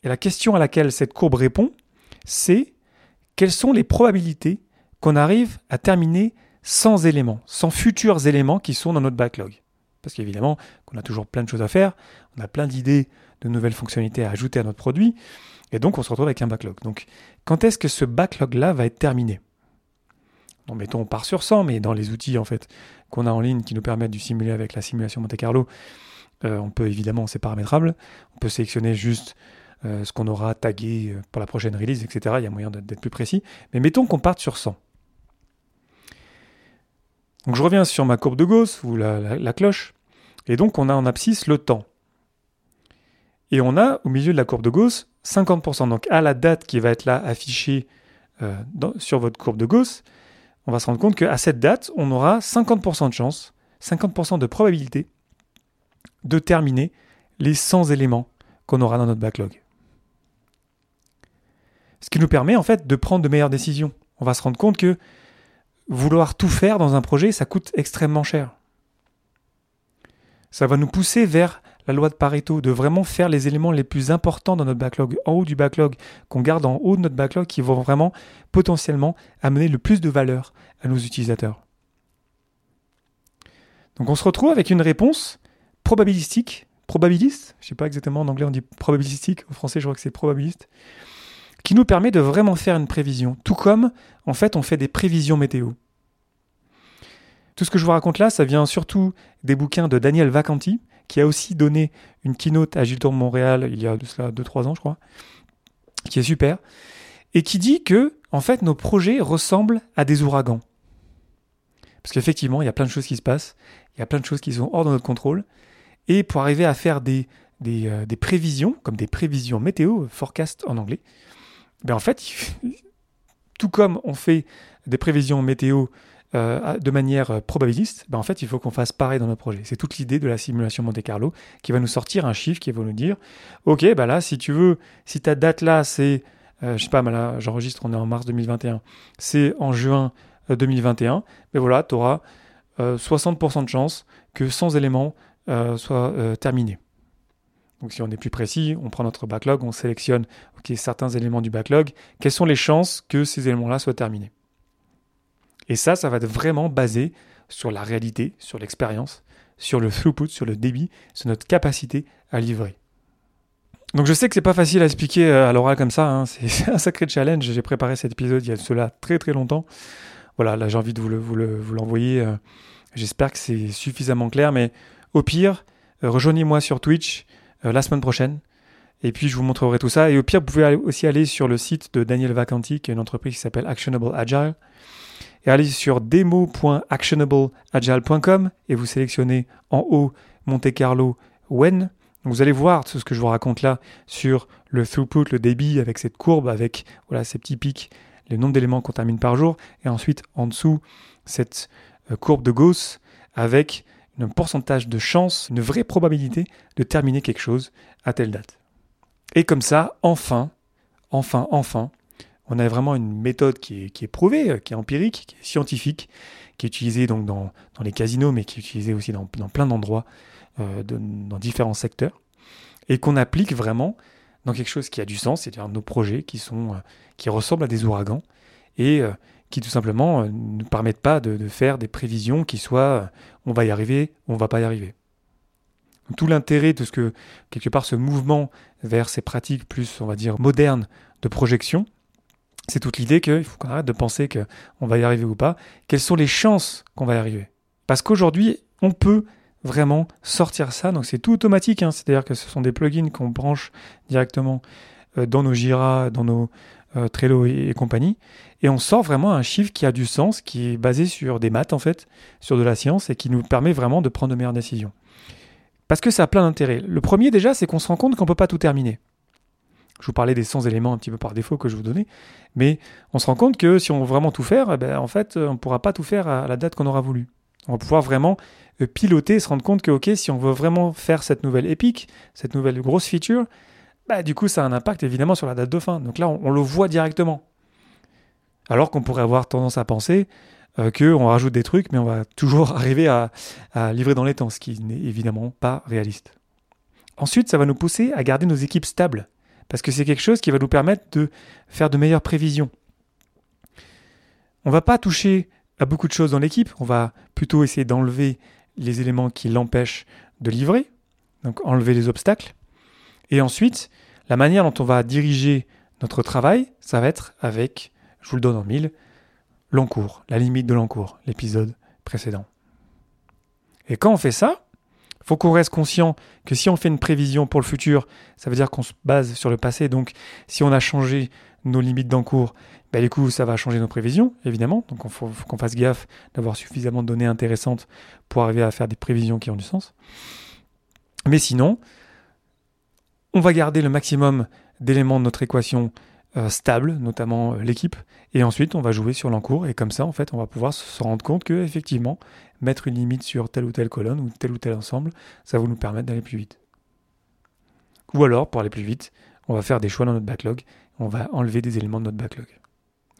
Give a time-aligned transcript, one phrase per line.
[0.03, 1.73] et la question à laquelle cette courbe répond,
[2.27, 2.75] c'est
[3.35, 4.61] quelles sont les probabilités
[5.01, 9.63] qu'on arrive à terminer sans éléments, sans futurs éléments qui sont dans notre backlog?
[10.06, 11.97] Parce qu'évidemment qu'on a toujours plein de choses à faire,
[12.38, 13.08] on a plein d'idées
[13.41, 15.17] de nouvelles fonctionnalités à ajouter à notre produit,
[15.73, 16.76] et donc on se retrouve avec un backlog.
[16.85, 17.06] Donc
[17.44, 19.41] quand est-ce que ce backlog-là va être terminé?
[20.73, 22.69] Mettons on part sur 100, mais dans les outils en fait
[23.11, 25.67] qu'on a en ligne qui nous permettent de simuler avec la simulation Monte Carlo,
[26.44, 27.94] euh, on peut évidemment, c'est paramétrable,
[28.35, 29.35] on peut sélectionner juste
[29.85, 32.37] euh, ce qu'on aura tagué euh, pour la prochaine release, etc.
[32.38, 33.43] Il y a moyen d'être plus précis.
[33.73, 34.76] Mais mettons qu'on parte sur 100.
[37.47, 39.95] Donc je reviens sur ma courbe de Gauss ou la cloche.
[40.46, 41.84] Et donc on a en abscisse le temps.
[43.50, 45.88] Et on a au milieu de la courbe de Gauss 50%.
[45.88, 47.87] Donc à la date qui va être là affichée
[48.43, 48.54] euh,
[48.98, 50.02] sur votre courbe de Gauss,
[50.66, 54.46] on va se rendre compte qu'à cette date, on aura 50% de chance, 50% de
[54.46, 55.08] probabilité
[56.25, 56.93] de terminer
[57.38, 58.28] les 100 éléments
[58.66, 59.62] qu'on aura dans notre backlog.
[62.00, 63.93] Ce qui nous permet en fait de prendre de meilleures décisions.
[64.19, 64.96] On va se rendre compte que
[65.88, 68.56] vouloir tout faire dans un projet, ça coûte extrêmement cher
[70.50, 73.84] ça va nous pousser vers la loi de Pareto, de vraiment faire les éléments les
[73.84, 75.94] plus importants dans notre backlog, en haut du backlog,
[76.28, 78.12] qu'on garde en haut de notre backlog, qui vont vraiment
[78.52, 81.62] potentiellement amener le plus de valeur à nos utilisateurs.
[83.96, 85.38] Donc on se retrouve avec une réponse
[85.84, 89.86] probabilistique, probabiliste, je ne sais pas exactement en anglais on dit probabilistique, en français je
[89.86, 90.69] crois que c'est probabiliste,
[91.65, 93.91] qui nous permet de vraiment faire une prévision, tout comme
[94.26, 95.72] en fait on fait des prévisions météo.
[97.56, 100.81] Tout ce que je vous raconte là, ça vient surtout des bouquins de Daniel Vacanti,
[101.08, 101.91] qui a aussi donné
[102.22, 104.98] une keynote à Gilles Tour Montréal il y a de cela 2-3 ans, je crois,
[106.10, 106.58] qui est super,
[107.32, 110.60] et qui dit que, en fait, nos projets ressemblent à des ouragans.
[112.03, 113.56] Parce qu'effectivement, il y a plein de choses qui se passent,
[113.96, 115.44] il y a plein de choses qui sont hors de notre contrôle,
[116.08, 117.27] et pour arriver à faire des,
[117.60, 121.01] des, euh, prévisions, comme des prévisions météo, forecast en anglais,
[121.84, 122.22] ben en fait,
[123.58, 124.44] tout comme on fait
[124.86, 125.86] des prévisions météo
[126.36, 129.40] euh, de manière euh, probabiliste, ben en fait, il faut qu'on fasse pareil dans notre
[129.40, 129.62] projet.
[129.64, 132.70] C'est toute l'idée de la simulation Monte Carlo qui va nous sortir un chiffre qui
[132.70, 133.16] va nous dire,
[133.64, 136.22] ok, bah là, si tu veux, si ta date là, c'est,
[136.62, 138.81] euh, je sais pas, là, j'enregistre, on est en mars 2021,
[139.19, 140.12] c'est en juin
[140.48, 142.20] 2021, ben voilà, tu auras
[142.78, 145.16] 60% de chance que 100 éléments
[145.76, 146.78] soient terminés.
[147.81, 150.24] Donc si on est plus précis, on prend notre backlog, on sélectionne
[150.74, 151.90] certains éléments du backlog.
[152.20, 154.32] Quelles sont les chances que ces éléments-là soient terminés?
[155.69, 157.13] Et ça, ça va être vraiment basé
[157.49, 159.25] sur la réalité, sur l'expérience,
[159.58, 162.77] sur le throughput, sur le débit, sur notre capacité à livrer.
[163.94, 166.27] Donc je sais que c'est pas facile à expliquer à l'oral comme ça, hein.
[166.27, 167.44] c'est un sacré challenge.
[167.44, 169.65] J'ai préparé cet épisode il y a cela très très longtemps.
[170.37, 171.08] Voilà, là j'ai envie de vous
[171.75, 172.20] l'envoyer.
[172.20, 172.39] Le, vous
[172.94, 174.73] J'espère que c'est suffisamment clair, mais
[175.13, 175.65] au pire,
[176.03, 177.27] rejoignez-moi sur Twitch
[177.63, 178.41] la semaine prochaine.
[179.03, 180.11] Et puis je vous montrerai tout ça.
[180.11, 182.94] Et au pire, vous pouvez aussi aller sur le site de Daniel Vacanti, qui est
[182.94, 184.55] une entreprise qui s'appelle Actionable Agile.
[185.46, 190.12] Et aller sur demo.actionableagile.com et vous sélectionnez en haut
[190.46, 191.17] Monte Carlo
[191.48, 191.91] When.
[192.24, 195.98] vous allez voir ce que je vous raconte là sur le throughput, le débit avec
[195.98, 197.91] cette courbe, avec voilà, ces petits pics,
[198.29, 199.56] le nombre d'éléments qu'on termine par jour.
[199.84, 200.81] Et ensuite, en dessous,
[201.24, 201.69] cette
[202.10, 202.98] euh, courbe de Gauss
[203.34, 203.84] avec
[204.20, 206.44] un pourcentage de chance, une vraie probabilité
[206.76, 207.72] de terminer quelque chose
[208.05, 208.58] à telle date.
[209.34, 210.50] Et comme ça, enfin,
[211.10, 211.91] enfin, enfin,
[212.48, 216.08] on a vraiment une méthode qui est, prouvée, qui est empirique, qui est scientifique,
[216.58, 220.05] qui est utilisée donc dans, les casinos, mais qui est utilisée aussi dans, plein d'endroits,
[220.60, 222.20] euh, dans différents secteurs,
[222.88, 223.96] et qu'on applique vraiment
[224.44, 226.79] dans quelque chose qui a du sens, c'est-à-dire nos projets qui, sont, euh,
[227.17, 228.22] qui ressemblent à des ouragans,
[228.79, 229.10] et euh,
[229.50, 233.10] qui tout simplement ne permettent pas de, de, faire des prévisions qui soient
[233.44, 234.94] on va y arriver, on va pas y arriver.
[236.17, 237.12] Tout l'intérêt de ce que,
[237.50, 238.50] quelque part, ce mouvement
[238.82, 240.88] vers ces pratiques plus, on va dire, modernes
[241.22, 241.86] de projection,
[242.69, 245.56] c'est toute l'idée qu'il faut qu'on arrête de penser qu'on va y arriver ou pas.
[245.89, 247.49] Quelles sont les chances qu'on va y arriver?
[247.87, 249.25] Parce qu'aujourd'hui, on peut
[249.63, 250.93] vraiment sortir ça.
[250.93, 251.91] Donc c'est tout automatique, hein.
[251.91, 253.73] c'est-à-dire que ce sont des plugins qu'on branche
[254.08, 254.63] directement
[255.19, 256.51] euh, dans nos Jira, dans nos
[256.96, 258.17] euh, Trello et, et, compagnie.
[258.63, 261.51] Et on sort vraiment un chiffre qui a du sens, qui est basé sur des
[261.51, 262.06] maths en fait,
[262.41, 264.93] sur de la science et qui nous permet vraiment de prendre de meilleures décisions.
[265.89, 266.82] Parce que ça a plein d'intérêts.
[266.87, 268.99] Le premier déjà, c'est qu'on se rend compte qu'on ne peut pas tout terminer.
[270.00, 272.06] Je vous parlais des 100 éléments un petit peu par défaut que je vous donnais,
[272.55, 272.79] mais
[273.15, 275.36] on se rend compte que si on veut vraiment tout faire, eh ben, en fait,
[275.36, 277.29] on ne pourra pas tout faire à la date qu'on aura voulu.
[277.69, 278.36] On va pouvoir vraiment
[278.81, 281.67] euh, piloter et se rendre compte que, ok, si on veut vraiment faire cette nouvelle
[281.67, 283.46] épique, cette nouvelle grosse feature,
[284.08, 286.00] bah, du coup, ça a un impact évidemment sur la date de fin.
[286.00, 287.43] Donc là, on, le voit directement.
[288.69, 290.29] Alors qu'on pourrait avoir tendance à penser,
[290.79, 293.31] euh, qu'on rajoute des trucs, mais on va toujours arriver à,
[293.93, 296.32] livrer dans les temps, ce qui n'est évidemment pas réaliste.
[297.17, 299.29] Ensuite, ça va nous pousser à garder nos équipes stables,
[299.69, 301.31] parce que c'est quelque chose qui va nous permettre de
[301.69, 302.70] faire de meilleures prévisions.
[304.65, 308.39] On va pas toucher à beaucoup de choses dans l'équipe, on va plutôt essayer d'enlever
[308.77, 310.06] les éléments qui l'empêchent
[310.41, 310.91] de livrer,
[311.44, 312.55] donc enlever les obstacles.
[313.31, 313.91] Et ensuite,
[314.29, 315.67] la manière dont on va diriger
[316.03, 318.93] notre travail, ça va être avec, je vous le donne en mille,
[319.70, 322.44] l'encours, la limite de l'encours, l'épisode précédent.
[323.89, 324.66] Et quand on fait ça,
[325.27, 326.15] faut qu'on reste conscient
[326.45, 328.06] que si on fait une prévision pour le futur,
[328.37, 329.89] ça veut dire qu'on se base sur le passé.
[329.89, 330.13] Donc,
[330.47, 331.31] si on a changé
[331.65, 332.55] nos limites d'encours,
[332.93, 334.85] ben, du coup, ça va changer nos prévisions, évidemment.
[334.89, 337.89] Donc, il faut, qu'on fasse gaffe d'avoir suffisamment de données intéressantes
[338.29, 339.95] pour arriver à faire des prévisions qui ont du sens.
[341.27, 341.81] Mais sinon,
[343.35, 344.47] on va garder le maximum
[344.79, 345.91] d'éléments de notre équation
[346.48, 347.96] stable, notamment euh, l'équipe.
[348.34, 349.66] Et ensuite, on va jouer sur l'encours.
[349.66, 352.19] Et comme ça, en fait, on va pouvoir se rendre compte que effectivement,
[352.60, 355.12] mettre une limite sur telle ou telle colonne ou tel ou tel ensemble,
[355.44, 356.58] ça va nous permettre d'aller plus vite.
[358.14, 359.12] Ou alors, pour aller plus vite,
[359.48, 360.62] on va faire des choix dans notre backlog.
[360.98, 362.46] On va enlever des éléments de notre backlog.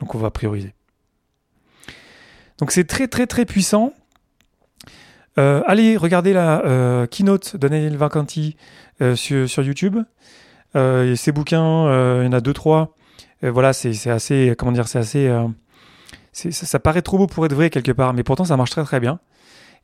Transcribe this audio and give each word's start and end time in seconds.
Donc, 0.01 0.15
on 0.15 0.19
va 0.19 0.31
prioriser. 0.31 0.75
Donc, 2.59 2.71
c'est 2.71 2.85
très, 2.85 3.09
très, 3.09 3.27
très 3.27 3.47
puissant. 3.47 3.93
Euh, 5.39 5.63
allez, 5.67 5.97
regardez 5.97 6.33
la 6.33 7.07
keynote 7.11 7.57
de 7.57 7.69
Daniel 7.69 7.97
Vacanti 7.97 8.57
sur, 9.15 9.63
YouTube. 9.63 9.99
et 10.75 11.17
ces 11.17 11.33
bouquins, 11.33 12.21
il 12.21 12.25
y 12.25 12.29
en 12.29 12.33
a 12.33 12.41
deux, 12.41 12.55
trois 12.55 12.96
voilà, 13.43 13.73
c'est 13.73 14.11
assez, 14.11 14.55
comment 14.59 14.73
dire, 14.73 14.89
c'est 14.89 14.99
assez, 14.99 15.29
euh, 15.29 15.47
ça, 16.33 16.79
paraît 16.79 17.03
trop 17.03 17.19
beau 17.19 17.27
pour 17.27 17.47
être 17.47 17.55
vrai 17.55 17.71
quelque 17.71 17.93
part, 17.93 18.13
mais 18.13 18.23
pourtant 18.23 18.45
ça 18.45 18.57
marche 18.57 18.71
très 18.71 18.85
très 18.85 19.01
bien. 19.01 19.21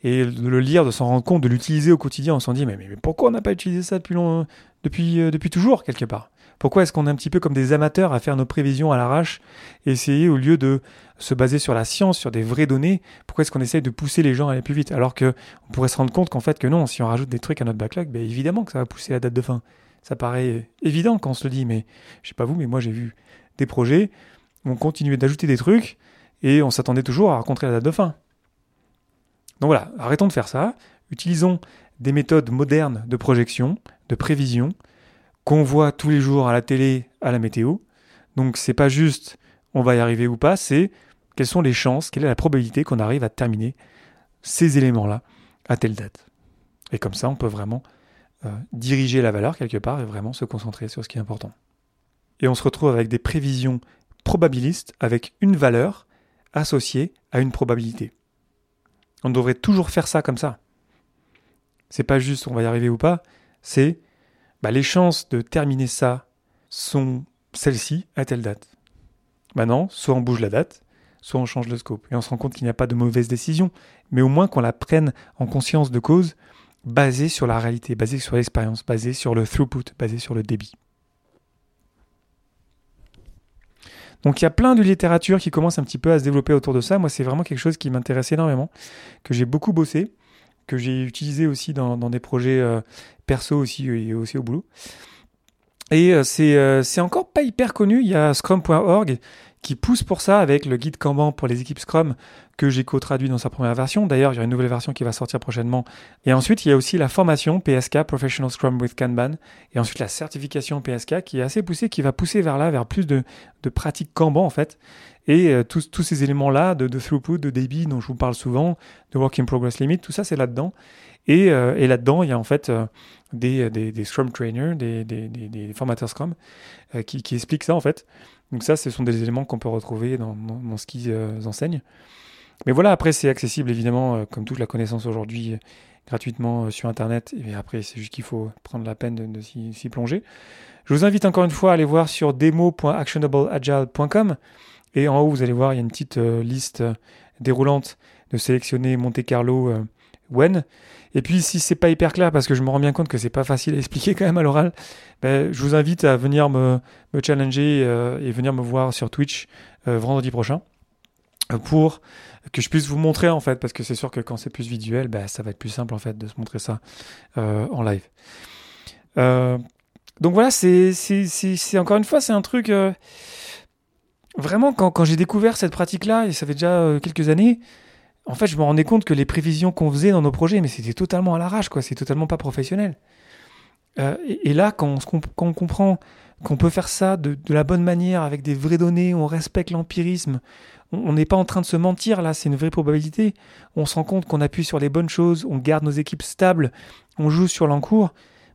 Et 0.04 0.24
de 0.24 0.48
le 0.48 0.60
lire, 0.60 0.84
de 0.84 0.90
s'en 0.90 1.06
rendre 1.06 1.22
compte, 1.22 1.42
de 1.42 1.48
l'utiliser 1.48 1.92
au 1.92 1.98
quotidien, 1.98 2.34
on 2.34 2.40
s'en 2.40 2.52
dit 2.52 2.66
mais, 2.66 2.76
mais, 2.76 2.88
pourquoi 3.00 3.28
on 3.28 3.32
n'a 3.32 3.40
pas 3.40 3.52
utilisé 3.52 3.82
ça 3.82 3.98
depuis, 3.98 4.14
long, 4.14 4.46
depuis, 4.82 5.20
euh, 5.20 5.30
depuis 5.30 5.50
toujours 5.50 5.84
quelque 5.84 6.04
part? 6.04 6.30
Pourquoi 6.58 6.82
est-ce 6.82 6.92
qu'on 6.92 7.06
est 7.06 7.10
un 7.10 7.14
petit 7.14 7.30
peu 7.30 7.40
comme 7.40 7.54
des 7.54 7.72
amateurs 7.72 8.12
à 8.12 8.20
faire 8.20 8.36
nos 8.36 8.44
prévisions 8.44 8.92
à 8.92 8.96
l'arrache 8.96 9.40
essayer 9.86 10.28
au 10.28 10.36
lieu 10.36 10.56
de 10.56 10.80
se 11.18 11.34
baser 11.34 11.58
sur 11.58 11.74
la 11.74 11.84
science, 11.84 12.18
sur 12.18 12.30
des 12.30 12.42
vraies 12.42 12.66
données, 12.66 13.00
pourquoi 13.26 13.42
est-ce 13.42 13.50
qu'on 13.50 13.60
essaye 13.60 13.82
de 13.82 13.90
pousser 13.90 14.22
les 14.22 14.34
gens 14.34 14.48
à 14.48 14.52
aller 14.52 14.62
plus 14.62 14.74
vite? 14.74 14.92
Alors 14.92 15.14
que 15.14 15.34
on 15.68 15.72
pourrait 15.72 15.88
se 15.88 15.96
rendre 15.96 16.12
compte 16.12 16.28
qu'en 16.28 16.40
fait 16.40 16.58
que 16.58 16.66
non, 16.66 16.86
si 16.86 17.02
on 17.02 17.06
rajoute 17.06 17.28
des 17.28 17.38
trucs 17.38 17.60
à 17.62 17.64
notre 17.64 17.78
backlog, 17.78 18.08
ben 18.08 18.22
évidemment 18.22 18.64
que 18.64 18.72
ça 18.72 18.78
va 18.78 18.86
pousser 18.86 19.12
la 19.12 19.20
date 19.20 19.32
de 19.32 19.40
fin. 19.40 19.62
Ça 20.02 20.16
paraît 20.16 20.68
évident 20.82 21.18
quand 21.18 21.30
on 21.30 21.34
se 21.34 21.44
le 21.44 21.50
dit, 21.50 21.64
mais 21.64 21.86
je 22.22 22.28
sais 22.28 22.34
pas 22.34 22.44
vous, 22.44 22.56
mais 22.56 22.66
moi 22.66 22.80
j'ai 22.80 22.90
vu 22.90 23.14
des 23.58 23.66
projets, 23.66 24.10
on 24.64 24.76
continuait 24.76 25.16
d'ajouter 25.16 25.46
des 25.46 25.56
trucs, 25.56 25.98
et 26.42 26.62
on 26.62 26.70
s'attendait 26.70 27.02
toujours 27.02 27.32
à 27.32 27.36
rencontrer 27.36 27.66
la 27.66 27.74
date 27.74 27.84
de 27.84 27.90
fin. 27.90 28.14
Donc 29.60 29.68
voilà, 29.68 29.92
arrêtons 29.98 30.26
de 30.26 30.32
faire 30.32 30.48
ça, 30.48 30.74
utilisons 31.10 31.60
des 32.00 32.12
méthodes 32.12 32.50
modernes 32.50 33.04
de 33.06 33.16
projection, 33.16 33.78
de 34.08 34.14
prévision, 34.14 34.70
qu'on 35.44 35.62
voit 35.62 35.92
tous 35.92 36.10
les 36.10 36.20
jours 36.20 36.48
à 36.48 36.52
la 36.52 36.62
télé, 36.62 37.08
à 37.20 37.30
la 37.30 37.38
météo. 37.38 37.76
Donc 38.36 38.56
c'est 38.56 38.74
pas 38.74 38.88
juste 38.88 39.38
on 39.74 39.82
va 39.82 39.94
y 39.94 40.00
arriver 40.00 40.26
ou 40.26 40.36
pas, 40.36 40.56
c'est 40.56 40.90
quelles 41.36 41.46
sont 41.46 41.62
les 41.62 41.72
chances, 41.72 42.10
quelle 42.10 42.24
est 42.24 42.28
la 42.28 42.34
probabilité 42.34 42.84
qu'on 42.84 42.98
arrive 42.98 43.24
à 43.24 43.30
terminer 43.30 43.74
ces 44.42 44.78
éléments-là 44.78 45.22
à 45.68 45.76
telle 45.76 45.94
date. 45.94 46.26
Et 46.92 46.98
comme 46.98 47.14
ça, 47.14 47.28
on 47.28 47.36
peut 47.36 47.46
vraiment 47.46 47.82
euh, 48.44 48.50
diriger 48.72 49.22
la 49.22 49.32
valeur 49.32 49.56
quelque 49.56 49.78
part 49.78 50.00
et 50.00 50.04
vraiment 50.04 50.32
se 50.32 50.44
concentrer 50.44 50.88
sur 50.88 51.02
ce 51.02 51.08
qui 51.08 51.18
est 51.18 51.20
important 51.20 51.52
et 52.42 52.48
on 52.48 52.54
se 52.54 52.62
retrouve 52.62 52.90
avec 52.90 53.08
des 53.08 53.18
prévisions 53.18 53.80
probabilistes 54.24 54.92
avec 55.00 55.34
une 55.40 55.56
valeur 55.56 56.06
associée 56.52 57.14
à 57.30 57.40
une 57.40 57.52
probabilité. 57.52 58.12
On 59.24 59.30
devrait 59.30 59.54
toujours 59.54 59.90
faire 59.90 60.08
ça 60.08 60.20
comme 60.22 60.36
ça. 60.36 60.58
C'est 61.88 62.02
pas 62.02 62.18
juste 62.18 62.46
on 62.48 62.54
va 62.54 62.62
y 62.62 62.66
arriver 62.66 62.88
ou 62.88 62.98
pas, 62.98 63.22
c'est 63.62 64.00
bah, 64.62 64.70
les 64.70 64.82
chances 64.82 65.28
de 65.28 65.40
terminer 65.40 65.86
ça 65.86 66.26
sont 66.68 67.24
celles-ci 67.52 68.06
à 68.16 68.24
telle 68.24 68.42
date. 68.42 68.76
Maintenant, 69.54 69.88
soit 69.90 70.14
on 70.14 70.20
bouge 70.20 70.40
la 70.40 70.48
date, 70.48 70.82
soit 71.20 71.40
on 71.40 71.46
change 71.46 71.68
le 71.68 71.76
scope. 71.76 72.06
Et 72.10 72.16
on 72.16 72.22
se 72.22 72.30
rend 72.30 72.38
compte 72.38 72.54
qu'il 72.54 72.64
n'y 72.64 72.70
a 72.70 72.74
pas 72.74 72.86
de 72.86 72.94
mauvaise 72.94 73.28
décision, 73.28 73.70
mais 74.10 74.22
au 74.22 74.28
moins 74.28 74.48
qu'on 74.48 74.60
la 74.60 74.72
prenne 74.72 75.12
en 75.38 75.46
conscience 75.46 75.90
de 75.90 75.98
cause, 75.98 76.36
basée 76.84 77.28
sur 77.28 77.46
la 77.46 77.58
réalité, 77.58 77.94
basée 77.94 78.18
sur 78.18 78.36
l'expérience, 78.36 78.84
basée 78.84 79.12
sur 79.12 79.34
le 79.34 79.46
throughput, 79.46 79.94
basée 79.98 80.18
sur 80.18 80.34
le 80.34 80.42
débit. 80.42 80.72
Donc 84.22 84.40
il 84.40 84.44
y 84.44 84.46
a 84.46 84.50
plein 84.50 84.74
de 84.74 84.82
littérature 84.82 85.38
qui 85.40 85.50
commence 85.50 85.78
un 85.78 85.84
petit 85.84 85.98
peu 85.98 86.12
à 86.12 86.18
se 86.18 86.24
développer 86.24 86.52
autour 86.52 86.74
de 86.74 86.80
ça. 86.80 86.98
Moi, 86.98 87.08
c'est 87.08 87.24
vraiment 87.24 87.42
quelque 87.42 87.58
chose 87.58 87.76
qui 87.76 87.90
m'intéresse 87.90 88.32
énormément, 88.32 88.70
que 89.24 89.34
j'ai 89.34 89.44
beaucoup 89.44 89.72
bossé, 89.72 90.12
que 90.66 90.76
j'ai 90.76 91.02
utilisé 91.02 91.46
aussi 91.46 91.72
dans, 91.72 91.96
des 92.10 92.20
projets 92.20 92.60
euh, 92.60 92.80
perso 93.26 93.56
aussi 93.56 93.88
et 93.88 94.14
aussi 94.14 94.38
au 94.38 94.42
boulot. 94.42 94.64
Et 95.90 96.14
euh, 96.14 96.82
c'est 96.82 97.00
encore 97.00 97.30
pas 97.30 97.42
hyper 97.42 97.74
connu. 97.74 98.00
Il 98.00 98.08
y 98.08 98.14
a 98.14 98.32
scrum.org 98.32 99.18
qui 99.62 99.76
pousse 99.76 100.02
pour 100.02 100.20
ça 100.20 100.40
avec 100.40 100.66
le 100.66 100.76
guide 100.76 100.96
Kanban 100.96 101.30
pour 101.30 101.46
les 101.46 101.60
équipes 101.60 101.78
Scrum 101.78 102.16
que 102.56 102.68
j'ai 102.68 102.84
co-traduit 102.84 103.28
dans 103.28 103.38
sa 103.38 103.48
première 103.48 103.74
version. 103.74 104.06
D'ailleurs, 104.06 104.32
il 104.34 104.36
y 104.36 104.40
a 104.40 104.42
une 104.42 104.50
nouvelle 104.50 104.68
version 104.68 104.92
qui 104.92 105.04
va 105.04 105.12
sortir 105.12 105.38
prochainement. 105.38 105.84
Et 106.26 106.32
ensuite, 106.32 106.66
il 106.66 106.70
y 106.70 106.72
a 106.72 106.76
aussi 106.76 106.98
la 106.98 107.08
formation 107.08 107.60
PSK, 107.60 108.02
Professional 108.02 108.50
Scrum 108.50 108.80
with 108.80 108.96
Kanban. 108.96 109.32
Et 109.72 109.78
ensuite, 109.78 110.00
la 110.00 110.08
certification 110.08 110.82
PSK 110.82 111.22
qui 111.22 111.38
est 111.38 111.42
assez 111.42 111.62
poussée, 111.62 111.88
qui 111.88 112.02
va 112.02 112.12
pousser 112.12 112.42
vers 112.42 112.58
là, 112.58 112.70
vers 112.70 112.86
plus 112.86 113.06
de, 113.06 113.22
de 113.62 113.70
pratiques 113.70 114.10
Kanban 114.12 114.44
en 114.44 114.50
fait. 114.50 114.78
Et 115.28 115.48
euh, 115.50 115.62
tous, 115.62 115.90
tous 115.90 116.02
ces 116.02 116.24
éléments-là 116.24 116.74
de, 116.74 116.98
throughput, 116.98 117.38
de 117.38 117.50
débit 117.50 117.86
dont 117.86 118.00
je 118.00 118.08
vous 118.08 118.16
parle 118.16 118.34
souvent, 118.34 118.76
de 119.12 119.18
work 119.18 119.38
in 119.38 119.44
progress 119.44 119.78
limit, 119.78 119.98
tout 119.98 120.12
ça 120.12 120.24
c'est 120.24 120.36
là-dedans. 120.36 120.72
Et, 121.28 121.52
euh, 121.52 121.76
et 121.76 121.86
là-dedans, 121.86 122.24
il 122.24 122.30
y 122.30 122.32
a 122.32 122.38
en 122.38 122.42
fait 122.42 122.68
euh, 122.68 122.86
des, 123.32 123.70
des, 123.70 124.04
Scrum 124.04 124.32
trainers, 124.32 124.74
des, 124.74 125.04
des, 125.04 125.28
des 125.28 125.72
formateurs 125.72 126.08
Scrum 126.08 126.34
qui, 127.06 127.22
qui 127.22 127.36
expliquent 127.36 127.64
ça 127.64 127.76
en 127.76 127.80
fait. 127.80 128.04
Donc 128.52 128.62
ça, 128.62 128.76
ce 128.76 128.90
sont 128.90 129.02
des 129.02 129.22
éléments 129.22 129.44
qu'on 129.44 129.58
peut 129.58 129.68
retrouver 129.68 130.18
dans, 130.18 130.36
dans, 130.36 130.76
ce 130.76 130.86
qu'ils 130.86 131.12
enseignent. 131.46 131.80
Mais 132.66 132.72
voilà, 132.72 132.92
après, 132.92 133.12
c'est 133.12 133.28
accessible 133.28 133.70
évidemment, 133.70 134.16
euh, 134.16 134.24
comme 134.30 134.44
toute 134.44 134.58
la 134.58 134.66
connaissance 134.66 135.06
aujourd'hui, 135.06 135.54
euh, 135.54 135.58
gratuitement 136.06 136.64
euh, 136.64 136.70
sur 136.70 136.88
Internet. 136.88 137.34
Et 137.46 137.54
après, 137.54 137.82
c'est 137.82 137.98
juste 137.98 138.12
qu'il 138.12 138.24
faut 138.24 138.50
prendre 138.62 138.86
la 138.86 138.94
peine 138.94 139.32
de, 139.32 139.40
s'y 139.40 139.88
plonger. 139.90 140.22
Je 140.84 140.94
vous 140.94 141.04
invite 141.04 141.24
encore 141.24 141.44
une 141.44 141.50
fois 141.50 141.72
à 141.72 141.74
aller 141.74 141.84
voir 141.84 142.08
sur 142.08 142.34
demo.actionableagile.com. 142.34 144.36
Et 144.94 145.08
en 145.08 145.20
haut, 145.20 145.30
vous 145.30 145.42
allez 145.42 145.52
voir, 145.52 145.72
il 145.72 145.76
y 145.76 145.78
a 145.78 145.82
une 145.82 145.88
petite 145.88 146.16
liste 146.16 146.82
déroulante 147.40 147.98
de 148.30 148.36
sélectionner 148.36 148.96
Monte 148.96 149.24
Carlo 149.24 149.72
when. 150.32 150.64
Et 151.14 151.22
puis, 151.22 151.42
si 151.42 151.60
c'est 151.60 151.74
pas 151.74 151.90
hyper 151.90 152.12
clair, 152.12 152.32
parce 152.32 152.46
que 152.46 152.54
je 152.54 152.62
me 152.62 152.70
rends 152.70 152.80
bien 152.80 152.92
compte 152.92 153.08
que 153.08 153.18
c'est 153.18 153.30
pas 153.30 153.44
facile 153.44 153.74
à 153.74 153.78
expliquer 153.78 154.14
quand 154.16 154.24
même 154.24 154.38
à 154.38 154.42
l'oral, 154.42 154.72
ben, 155.20 155.52
je 155.52 155.62
vous 155.62 155.74
invite 155.74 156.04
à 156.04 156.16
venir 156.16 156.48
me, 156.48 156.80
challenger 157.24 157.80
et 157.80 158.32
venir 158.32 158.52
me 158.52 158.62
voir 158.62 158.94
sur 158.94 159.10
Twitch 159.10 159.46
vendredi 159.86 160.30
prochain 160.30 160.62
pour 161.58 162.00
que 162.50 162.60
je 162.60 162.68
puisse 162.68 162.86
vous 162.86 162.98
montrer 162.98 163.28
en 163.28 163.40
fait, 163.40 163.56
parce 163.56 163.72
que 163.72 163.82
c'est 163.82 163.94
sûr 163.94 164.10
que 164.10 164.20
quand 164.20 164.36
c'est 164.36 164.50
plus 164.50 164.66
visuel, 164.66 165.08
bah, 165.08 165.28
ça 165.28 165.42
va 165.42 165.50
être 165.50 165.58
plus 165.58 165.68
simple 165.68 165.94
en 165.94 165.98
fait 165.98 166.18
de 166.18 166.26
se 166.26 166.34
montrer 166.38 166.58
ça 166.58 166.80
euh, 167.38 167.66
en 167.70 167.82
live. 167.82 168.02
Euh, 169.18 169.58
donc 170.20 170.34
voilà, 170.34 170.50
c'est, 170.50 170.92
encore 171.78 171.96
une 171.96 172.04
fois, 172.04 172.20
c'est 172.20 172.32
un 172.32 172.42
truc. 172.42 172.68
Euh, 172.68 172.92
vraiment, 174.36 174.72
quand, 174.72 174.90
quand 174.90 175.04
j'ai 175.04 175.16
découvert 175.16 175.56
cette 175.56 175.72
pratique-là, 175.72 176.26
et 176.26 176.32
ça 176.32 176.46
fait 176.46 176.54
déjà 176.54 176.98
quelques 177.02 177.28
années, 177.28 177.60
en 178.26 178.34
fait, 178.34 178.46
je 178.46 178.56
me 178.56 178.62
rendais 178.62 178.84
compte 178.84 179.04
que 179.04 179.14
les 179.14 179.24
prévisions 179.24 179.72
qu'on 179.72 179.90
faisait 179.90 180.12
dans 180.12 180.22
nos 180.22 180.30
projets, 180.30 180.60
mais 180.60 180.68
c'était 180.68 180.94
totalement 180.94 181.34
à 181.34 181.38
l'arrache, 181.38 181.68
quoi. 181.68 181.82
C'est 181.82 181.94
totalement 181.94 182.26
pas 182.26 182.36
professionnel. 182.36 182.96
Et, 183.98 184.54
là, 184.54 184.72
quand 184.72 184.96
on, 185.36 185.52
comprend 185.52 185.98
qu'on 186.42 186.56
peut 186.56 186.70
faire 186.70 186.88
ça 186.88 187.18
de, 187.18 187.34
de, 187.34 187.52
la 187.52 187.62
bonne 187.62 187.82
manière, 187.82 188.22
avec 188.22 188.40
des 188.40 188.54
vraies 188.54 188.78
données, 188.78 189.12
on 189.12 189.26
respecte 189.26 189.70
l'empirisme, 189.70 190.40
on 190.92 191.14
n'est 191.14 191.24
pas 191.24 191.36
en 191.36 191.44
train 191.44 191.60
de 191.60 191.66
se 191.66 191.76
mentir 191.76 192.22
là, 192.22 192.34
c'est 192.34 192.48
une 192.48 192.56
vraie 192.56 192.70
probabilité. 192.70 193.34
On 193.76 193.86
se 193.86 193.94
rend 193.94 194.04
compte 194.04 194.26
qu'on 194.26 194.40
appuie 194.40 194.64
sur 194.64 194.78
les 194.78 194.88
bonnes 194.88 195.08
choses, 195.08 195.46
on 195.48 195.56
garde 195.56 195.84
nos 195.84 195.90
équipes 195.90 196.22
stables, 196.22 196.70
on 197.18 197.30
joue 197.30 197.48
sur 197.48 197.66
l'encours. 197.66 198.12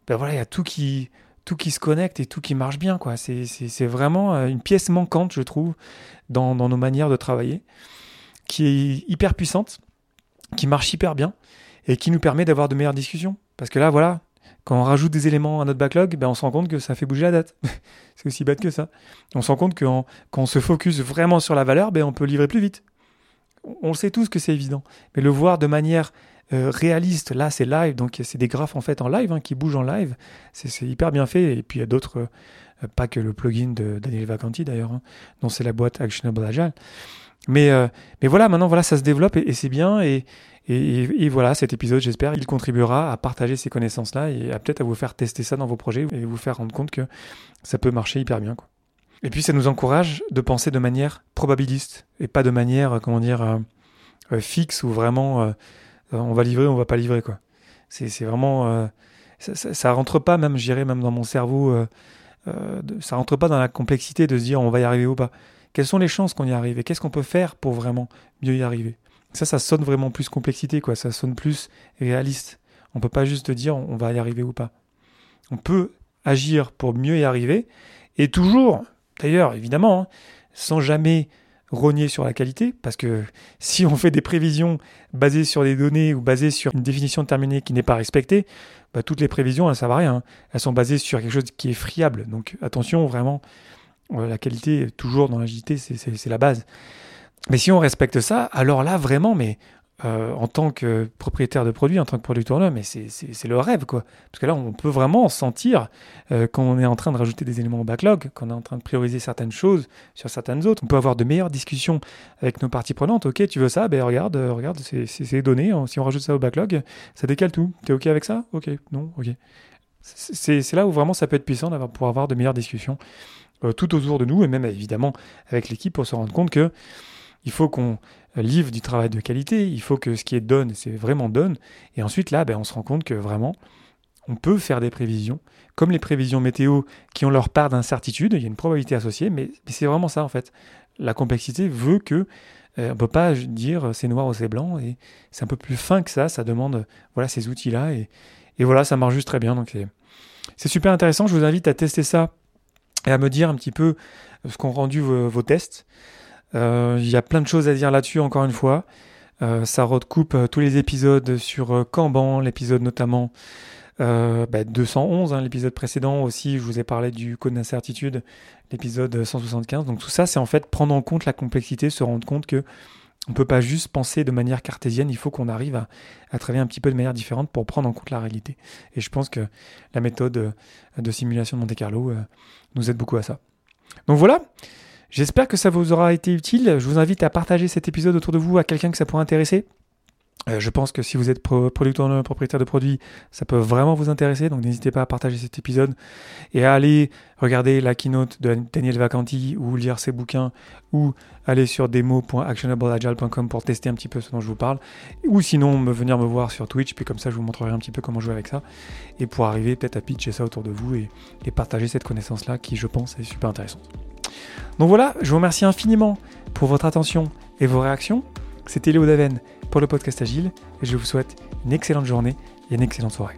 Ben 0.07 0.15
voilà, 0.15 0.33
il 0.33 0.37
y 0.37 0.39
a 0.39 0.45
tout 0.45 0.63
qui, 0.63 1.09
tout 1.45 1.55
qui 1.55 1.71
se 1.71 1.79
connecte 1.79 2.19
et 2.19 2.25
tout 2.25 2.39
qui 2.39 2.55
marche 2.55 2.77
bien. 2.77 2.97
quoi. 2.97 3.17
C'est 3.17 3.87
vraiment 3.87 4.35
euh, 4.35 4.47
une 4.47 4.61
pièce 4.61 4.89
manquante, 4.89 5.33
je 5.33 5.41
trouve, 5.41 5.73
dans, 6.29 6.55
dans 6.55 6.69
nos 6.69 6.77
manières 6.77 7.09
de 7.09 7.15
travailler, 7.15 7.63
qui 8.47 8.65
est 8.65 9.11
hyper 9.11 9.33
puissante, 9.35 9.79
qui 10.55 10.67
marche 10.67 10.93
hyper 10.93 11.15
bien 11.15 11.33
et 11.87 11.97
qui 11.97 12.11
nous 12.11 12.19
permet 12.19 12.45
d'avoir 12.45 12.69
de 12.69 12.75
meilleures 12.75 12.93
discussions. 12.93 13.37
Parce 13.55 13.69
que 13.69 13.79
là, 13.79 13.89
voilà, 13.89 14.21
quand 14.63 14.79
on 14.79 14.83
rajoute 14.83 15.11
des 15.11 15.27
éléments 15.27 15.61
à 15.61 15.65
notre 15.65 15.79
backlog, 15.79 16.15
ben 16.17 16.27
on 16.27 16.33
se 16.33 16.41
rend 16.41 16.51
compte 16.51 16.67
que 16.67 16.79
ça 16.79 16.95
fait 16.95 17.05
bouger 17.05 17.23
la 17.23 17.31
date. 17.31 17.55
c'est 18.15 18.27
aussi 18.27 18.43
bête 18.43 18.59
que 18.59 18.69
ça. 18.69 18.89
On 19.35 19.41
se 19.41 19.51
rend 19.51 19.57
compte 19.57 19.73
que 19.73 19.85
quand 19.85 20.41
on 20.41 20.45
se 20.45 20.59
focus 20.59 20.99
vraiment 20.99 21.39
sur 21.39 21.55
la 21.55 21.63
valeur, 21.63 21.91
ben 21.91 22.03
on 22.03 22.13
peut 22.13 22.25
livrer 22.25 22.47
plus 22.47 22.59
vite. 22.59 22.83
On 23.81 23.89
le 23.89 23.93
sait 23.93 24.11
tous 24.11 24.29
que 24.29 24.39
c'est 24.39 24.53
évident. 24.53 24.83
Mais 25.15 25.21
le 25.21 25.29
voir 25.29 25.57
de 25.57 25.67
manière 25.67 26.11
euh, 26.53 26.69
réaliste, 26.69 27.31
là 27.31 27.49
c'est 27.49 27.65
live, 27.65 27.95
donc 27.95 28.19
c'est 28.23 28.37
des 28.37 28.47
graphes 28.47 28.75
en 28.75 28.81
fait 28.81 29.01
en 29.01 29.09
live, 29.09 29.31
hein, 29.31 29.39
qui 29.39 29.55
bougent 29.55 29.75
en 29.75 29.83
live. 29.83 30.15
C'est 30.53 30.85
hyper 30.85 31.11
bien 31.11 31.25
fait. 31.25 31.57
Et 31.57 31.63
puis 31.63 31.79
il 31.79 31.81
y 31.81 31.83
a 31.83 31.87
d'autres, 31.87 32.27
euh, 32.83 32.87
pas 32.95 33.07
que 33.07 33.19
le 33.19 33.33
plugin 33.33 33.69
de 33.69 33.99
Daniel 33.99 34.25
Vacanti 34.25 34.63
d'ailleurs, 34.65 34.91
hein, 34.91 35.01
dont 35.41 35.49
c'est 35.49 35.63
la 35.63 35.73
boîte 35.73 36.01
Actionable 36.01 36.43
Agile. 36.45 36.73
Mais, 37.47 37.69
euh, 37.69 37.87
mais 38.21 38.27
voilà, 38.27 38.49
maintenant 38.49 38.67
voilà, 38.67 38.83
ça 38.83 38.97
se 38.97 39.03
développe 39.03 39.37
et, 39.37 39.53
c'est 39.53 39.69
bien. 39.69 40.01
Et, 40.01 40.25
et, 40.67 41.29
voilà, 41.29 41.55
cet 41.55 41.71
épisode, 41.71 42.01
j'espère, 42.01 42.33
il 42.33 42.45
contribuera 42.45 43.11
à 43.11 43.17
partager 43.17 43.55
ces 43.55 43.69
connaissances-là 43.69 44.31
et 44.31 44.51
à 44.51 44.59
peut-être 44.59 44.81
à 44.81 44.83
vous 44.83 44.95
faire 44.95 45.13
tester 45.13 45.43
ça 45.43 45.55
dans 45.55 45.65
vos 45.65 45.77
projets 45.77 46.05
et 46.11 46.25
vous 46.25 46.37
faire 46.37 46.57
rendre 46.57 46.75
compte 46.75 46.91
que 46.91 47.07
ça 47.63 47.77
peut 47.77 47.91
marcher 47.91 48.19
hyper 48.19 48.41
bien. 48.41 48.55
Quoi. 48.55 48.67
Et 49.23 49.29
puis 49.29 49.41
ça 49.41 49.53
nous 49.53 49.67
encourage 49.67 50.23
de 50.29 50.41
penser 50.41 50.69
de 50.69 50.79
manière 50.79 51.23
probabiliste 51.35 52.05
et 52.19 52.27
pas 52.27 52.43
de 52.43 52.49
manière, 52.49 52.93
euh, 52.93 52.99
comment 52.99 53.21
dire, 53.21 53.41
euh, 54.31 54.39
fixe 54.39 54.83
ou 54.83 54.89
vraiment 54.89 55.53
on 56.11 56.33
va 56.33 56.43
livrer, 56.43 56.67
on 56.67 56.75
va 56.75 56.85
pas 56.85 56.97
livrer. 56.97 57.21
C'est, 57.89 58.25
vraiment... 58.25 58.89
Ça, 59.39 59.73
ça, 59.73 59.91
rentre 59.93 60.19
pas 60.19 60.37
même, 60.37 60.57
j'irais 60.57 60.83
même 60.83 60.99
dans 60.99 61.11
mon 61.11 61.23
cerveau, 61.23 61.85
ça 62.99 63.15
rentre 63.15 63.37
pas 63.37 63.47
dans 63.47 63.59
la 63.59 63.69
complexité 63.69 64.27
de 64.27 64.37
se 64.37 64.43
dire 64.43 64.59
on 64.59 64.69
va 64.69 64.81
y 64.81 64.83
arriver 64.83 65.05
ou 65.05 65.15
pas. 65.15 65.31
Quelles 65.73 65.85
sont 65.85 65.97
les 65.97 66.07
chances 66.07 66.33
qu'on 66.33 66.45
y 66.45 66.51
arrive 66.51 66.79
et 66.79 66.83
qu'est-ce 66.83 67.01
qu'on 67.01 67.09
peut 67.09 67.21
faire 67.21 67.55
pour 67.55 67.73
vraiment 67.73 68.09
mieux 68.41 68.55
y 68.55 68.63
arriver? 68.63 68.97
Ça, 69.33 69.45
ça 69.45 69.59
sonne 69.59 69.83
vraiment 69.83 70.09
plus 70.09 70.29
complexité, 70.29 70.81
quoi. 70.81 70.95
Ça 70.95 71.11
sonne 71.11 71.35
plus 71.35 71.69
réaliste. 71.99 72.59
On 72.95 72.99
peut 72.99 73.09
pas 73.09 73.25
juste 73.25 73.51
dire 73.51 73.75
on 73.75 73.97
va 73.97 74.11
y 74.13 74.19
arriver 74.19 74.43
ou 74.43 74.53
pas. 74.53 74.71
On 75.51 75.57
peut 75.57 75.91
agir 76.25 76.71
pour 76.71 76.93
mieux 76.93 77.17
y 77.17 77.23
arriver, 77.23 77.67
et 78.17 78.29
toujours, 78.29 78.83
d'ailleurs, 79.21 79.53
évidemment, 79.53 80.01
hein, 80.01 80.07
sans 80.53 80.81
jamais 80.81 81.29
rogner 81.71 82.07
sur 82.07 82.23
la 82.23 82.33
qualité, 82.33 82.73
parce 82.81 82.97
que 82.97 83.23
si 83.59 83.85
on 83.85 83.95
fait 83.95 84.11
des 84.11 84.21
prévisions 84.21 84.77
basées 85.13 85.45
sur 85.45 85.63
des 85.63 85.75
données 85.75 86.13
ou 86.13 86.21
basées 86.21 86.51
sur 86.51 86.75
une 86.75 86.81
définition 86.81 87.25
terminée 87.25 87.61
qui 87.61 87.73
n'est 87.73 87.83
pas 87.83 87.95
respectée, 87.95 88.45
bah, 88.93 89.03
toutes 89.03 89.21
les 89.21 89.27
prévisions, 89.27 89.65
elles 89.65 89.71
ne 89.71 89.75
servent 89.75 89.91
à 89.91 89.97
rien. 89.97 90.15
Hein. 90.15 90.23
Elles 90.53 90.59
sont 90.59 90.73
basées 90.73 90.97
sur 90.97 91.19
quelque 91.21 91.31
chose 91.31 91.51
qui 91.55 91.69
est 91.69 91.73
friable. 91.73 92.25
Donc 92.27 92.57
attention, 92.61 93.05
vraiment, 93.05 93.41
la 94.09 94.37
qualité, 94.37 94.89
toujours 94.95 95.29
dans 95.29 95.39
l'agilité, 95.39 95.77
c'est 95.77 96.27
la 96.27 96.37
base. 96.37 96.65
Mais 97.49 97.57
si 97.57 97.71
on 97.71 97.79
respecte 97.79 98.19
ça, 98.19 98.45
alors 98.45 98.83
là, 98.83 98.97
vraiment, 98.97 99.35
mais 99.35 99.57
euh, 100.05 100.31
en 100.33 100.47
tant 100.47 100.69
que 100.69 101.09
propriétaire 101.17 101.65
de 101.65 101.71
produit, 101.71 101.99
en 101.99 102.05
tant 102.05 102.17
que 102.17 102.21
producteur, 102.21 102.59
mais 102.71 102.83
c'est 102.83 103.47
le 103.47 103.59
rêve, 103.59 103.85
quoi. 103.85 104.03
Parce 104.31 104.39
que 104.39 104.45
là, 104.45 104.53
on 104.53 104.71
peut 104.71 104.89
vraiment 104.89 105.27
sentir 105.27 105.89
euh, 106.31 106.45
quand 106.45 106.61
on 106.61 106.77
est 106.77 106.85
en 106.85 106.95
train 106.95 107.11
de 107.11 107.17
rajouter 107.17 107.45
des 107.45 107.59
éléments 107.59 107.81
au 107.81 107.83
backlog, 107.83 108.29
quand 108.35 108.45
on 108.45 108.49
est 108.51 108.53
en 108.53 108.61
train 108.61 108.77
de 108.77 108.83
prioriser 108.83 109.17
certaines 109.17 109.51
choses 109.51 109.87
sur 110.13 110.29
certaines 110.29 110.67
autres. 110.67 110.83
On 110.83 110.87
peut 110.87 110.97
avoir 110.97 111.15
de 111.15 111.23
meilleures 111.23 111.49
discussions 111.49 111.99
avec 112.41 112.61
nos 112.61 112.69
parties 112.69 112.93
prenantes. 112.93 113.25
Ok, 113.25 113.47
tu 113.47 113.57
veux 113.57 113.69
ça? 113.69 113.87
Ben 113.87 114.03
regarde, 114.03 114.35
euh, 114.35 114.53
regarde, 114.53 114.77
c'est 114.79 115.41
donné. 115.41 115.73
Si 115.87 115.99
on 115.99 116.03
rajoute 116.03 116.21
ça 116.21 116.35
au 116.35 116.39
backlog, 116.39 116.83
ça 117.15 117.25
décale 117.25 117.51
tout. 117.51 117.73
T'es 117.83 117.93
ok 117.93 118.05
avec 118.05 118.23
ça? 118.23 118.43
Ok, 118.51 118.69
non, 118.91 119.11
ok. 119.17 119.29
C'est 120.01 120.73
là 120.73 120.85
où 120.85 120.91
vraiment 120.91 121.13
ça 121.13 121.25
peut 121.25 121.37
être 121.37 121.45
puissant 121.45 121.71
d'avoir 121.71 121.89
pour 121.89 122.07
avoir 122.07 122.27
de 122.27 122.35
meilleures 122.35 122.53
discussions 122.53 122.99
tout 123.75 123.95
autour 123.95 124.19
de 124.19 124.25
nous 124.25 124.43
et 124.43 124.47
même 124.47 124.65
évidemment 124.65 125.13
avec 125.47 125.69
l'équipe 125.69 125.93
pour 125.93 126.05
se 126.05 126.15
rendre 126.15 126.31
compte 126.31 126.49
que 126.49 126.71
il 127.45 127.51
faut 127.51 127.69
qu'on 127.69 127.97
livre 128.35 128.71
du 128.71 128.81
travail 128.81 129.09
de 129.09 129.19
qualité, 129.19 129.67
il 129.67 129.81
faut 129.81 129.97
que 129.97 130.15
ce 130.15 130.23
qui 130.23 130.35
est 130.35 130.41
donne, 130.41 130.73
c'est 130.73 130.91
vraiment 130.91 131.29
donne. 131.29 131.57
Et 131.95 132.03
ensuite, 132.03 132.31
là, 132.31 132.45
ben, 132.45 132.57
on 132.57 132.63
se 132.63 132.73
rend 132.73 132.83
compte 132.83 133.03
que 133.03 133.13
vraiment, 133.13 133.55
on 134.27 134.35
peut 134.35 134.57
faire 134.57 134.81
des 134.81 134.89
prévisions, 134.89 135.39
comme 135.75 135.91
les 135.91 135.99
prévisions 135.99 136.39
météo 136.39 136.81
qui 137.13 137.25
ont 137.25 137.29
leur 137.29 137.49
part 137.49 137.69
d'incertitude, 137.69 138.33
il 138.33 138.41
y 138.41 138.45
a 138.45 138.47
une 138.47 138.55
probabilité 138.55 138.95
associée, 138.95 139.29
mais, 139.29 139.51
c'est 139.67 139.85
vraiment 139.85 140.07
ça 140.07 140.23
en 140.23 140.27
fait. 140.27 140.51
La 140.99 141.13
complexité 141.13 141.69
veut 141.69 141.99
que 141.99 142.27
euh, 142.79 142.89
on 142.89 142.89
ne 142.89 142.93
peut 142.93 143.07
pas 143.07 143.33
dire 143.33 143.91
c'est 143.93 144.07
noir 144.07 144.27
ou 144.27 144.33
c'est 144.33 144.49
blanc, 144.49 144.79
et 144.79 144.97
c'est 145.31 145.43
un 145.43 145.47
peu 145.47 145.55
plus 145.55 145.77
fin 145.77 146.01
que 146.01 146.11
ça, 146.11 146.29
ça 146.29 146.43
demande 146.43 146.85
voilà 147.15 147.27
ces 147.27 147.47
outils-là, 147.47 147.93
et, 147.93 148.09
voilà, 148.59 148.83
ça 148.83 148.97
marche 148.97 149.13
juste 149.13 149.27
très 149.27 149.39
bien. 149.39 149.55
Donc 149.55 149.77
c'est 150.57 150.67
super 150.67 150.91
intéressant, 150.91 151.27
je 151.27 151.35
vous 151.35 151.43
invite 151.43 151.67
à 151.67 151.73
tester 151.73 152.03
ça 152.03 152.33
et 153.07 153.11
à 153.11 153.17
me 153.17 153.29
dire 153.29 153.49
un 153.49 153.55
petit 153.55 153.71
peu 153.71 153.95
ce 154.47 154.57
qu'ont 154.57 154.71
rendu 154.71 155.01
vos 155.01 155.41
tests. 155.41 155.87
Euh, 156.55 156.97
il 156.99 157.09
y 157.09 157.15
a 157.15 157.21
plein 157.21 157.41
de 157.41 157.47
choses 157.47 157.67
à 157.67 157.73
dire 157.73 157.91
là-dessus, 157.91 158.19
encore 158.19 158.45
une 158.45 158.51
fois. 158.51 158.85
Euh, 159.41 159.65
ça 159.65 159.83
recoupe 159.83 160.33
euh, 160.33 160.47
tous 160.47 160.59
les 160.59 160.77
épisodes 160.77 161.37
sur 161.37 161.85
Kanban, 161.91 162.39
l'épisode 162.39 162.81
notamment 162.81 163.31
211, 163.99 165.31
bah, 165.31 165.37
hein, 165.37 165.41
l'épisode 165.41 165.73
précédent 165.73 166.21
aussi, 166.21 166.57
je 166.57 166.63
vous 166.63 166.79
ai 166.79 166.83
parlé 166.83 167.09
du 167.09 167.35
code 167.35 167.55
d'incertitude, 167.55 168.21
l'épisode 168.71 169.23
175. 169.23 169.85
Donc 169.85 169.99
tout 169.99 170.09
ça, 170.09 170.27
c'est 170.27 170.37
en 170.37 170.45
fait 170.45 170.67
prendre 170.67 170.93
en 170.93 171.01
compte 171.01 171.25
la 171.25 171.33
complexité, 171.33 171.89
se 171.89 172.03
rendre 172.03 172.25
compte 172.25 172.45
que 172.45 172.63
on 173.27 173.33
peut 173.33 173.45
pas 173.45 173.61
juste 173.61 173.89
penser 173.89 174.23
de 174.23 174.31
manière 174.31 174.61
cartésienne, 174.61 175.09
il 175.09 175.17
faut 175.17 175.31
qu'on 175.31 175.47
arrive 175.49 175.75
à, 175.75 175.87
à, 176.31 176.39
travailler 176.39 176.61
un 176.61 176.67
petit 176.67 176.79
peu 176.79 176.89
de 176.89 176.95
manière 176.95 177.13
différente 177.13 177.49
pour 177.49 177.65
prendre 177.65 177.89
en 177.89 177.93
compte 177.93 178.09
la 178.09 178.19
réalité. 178.19 178.57
Et 178.95 179.01
je 179.01 179.09
pense 179.09 179.29
que 179.29 179.47
la 179.93 180.01
méthode 180.01 180.53
de 180.97 181.11
simulation 181.11 181.57
de 181.57 181.61
Monte 181.61 181.75
Carlo 181.75 182.13
nous 182.75 182.89
aide 182.89 182.97
beaucoup 182.97 183.17
à 183.17 183.23
ça. 183.23 183.39
Donc 184.07 184.17
voilà, 184.17 184.41
J'espère 185.09 185.47
que 185.47 185.57
ça 185.57 185.69
vous 185.69 185.93
aura 185.93 186.13
été 186.13 186.33
utile. 186.33 186.75
Je 186.79 186.85
vous 186.85 186.99
invite 186.99 187.23
à 187.23 187.29
partager 187.29 187.67
cet 187.67 187.87
épisode 187.87 188.15
autour 188.15 188.33
de 188.33 188.37
vous 188.37 188.57
à 188.57 188.63
quelqu'un 188.63 188.91
que 188.91 188.97
ça 188.97 189.05
pourrait 189.05 189.23
intéresser. 189.23 189.65
Euh, 190.47 190.59
je 190.59 190.69
pense 190.69 190.91
que 190.91 191.01
si 191.01 191.17
vous 191.17 191.29
êtes 191.29 191.41
producteur, 191.41 192.23
propriétaire 192.23 192.59
de 192.59 192.65
produits, 192.65 192.99
ça 193.31 193.45
peut 193.45 193.57
vraiment 193.57 193.95
vous 193.95 194.09
intéresser. 194.09 194.49
Donc 194.49 194.63
n'hésitez 194.63 194.91
pas 194.91 195.01
à 195.01 195.05
partager 195.05 195.37
cet 195.37 195.59
épisode 195.59 195.93
et 196.53 196.65
à 196.65 196.73
aller 196.73 197.09
regarder 197.37 197.81
la 197.81 197.95
keynote 197.95 198.41
de 198.41 198.57
Daniel 198.71 198.97
Vacanti 198.97 199.55
ou 199.57 199.75
lire 199.75 199.99
ses 199.99 200.11
bouquins 200.11 200.51
ou 200.93 201.13
aller 201.45 201.65
sur 201.65 201.89
demo.actionableagile.com 201.89 203.49
pour 203.49 203.63
tester 203.63 203.89
un 203.89 203.93
petit 203.93 204.07
peu 204.07 204.21
ce 204.21 204.31
dont 204.31 204.39
je 204.39 204.47
vous 204.47 204.55
parle. 204.55 204.79
Ou 205.27 205.41
sinon 205.41 205.77
me 205.77 205.91
venir 205.91 206.17
me 206.17 206.25
voir 206.25 206.51
sur 206.51 206.67
Twitch, 206.67 206.93
puis 206.93 207.03
comme 207.03 207.19
ça 207.19 207.29
je 207.29 207.35
vous 207.35 207.43
montrerai 207.43 207.71
un 207.71 207.79
petit 207.79 207.91
peu 207.91 208.01
comment 208.01 208.19
jouer 208.19 208.33
avec 208.33 208.47
ça. 208.47 208.63
Et 209.19 209.27
pour 209.27 209.45
arriver 209.45 209.75
peut-être 209.75 209.97
à 209.97 210.01
pitcher 210.01 210.31
ça 210.31 210.45
autour 210.45 210.63
de 210.63 210.71
vous 210.71 210.95
et, 210.95 211.09
et 211.45 211.51
partager 211.51 211.87
cette 211.87 212.03
connaissance-là 212.03 212.57
qui 212.57 212.77
je 212.77 212.87
pense 212.87 213.17
est 213.19 213.23
super 213.23 213.49
intéressante. 213.49 213.89
Donc 214.79 214.89
voilà, 214.89 215.15
je 215.21 215.29
vous 215.29 215.37
remercie 215.37 215.65
infiniment 215.65 216.17
pour 216.53 216.69
votre 216.69 216.85
attention 216.85 217.25
et 217.59 217.65
vos 217.65 217.81
réactions. 217.81 218.23
C'était 218.65 218.91
Léo 218.91 219.05
Daven 219.05 219.39
pour 219.71 219.81
le 219.81 219.87
podcast 219.87 220.21
Agile 220.21 220.51
je 220.81 220.97
vous 220.97 221.05
souhaite 221.05 221.35
une 221.65 221.73
excellente 221.73 222.05
journée 222.05 222.35
et 222.71 222.75
une 222.75 222.81
excellente 222.81 223.13
soirée. 223.13 223.37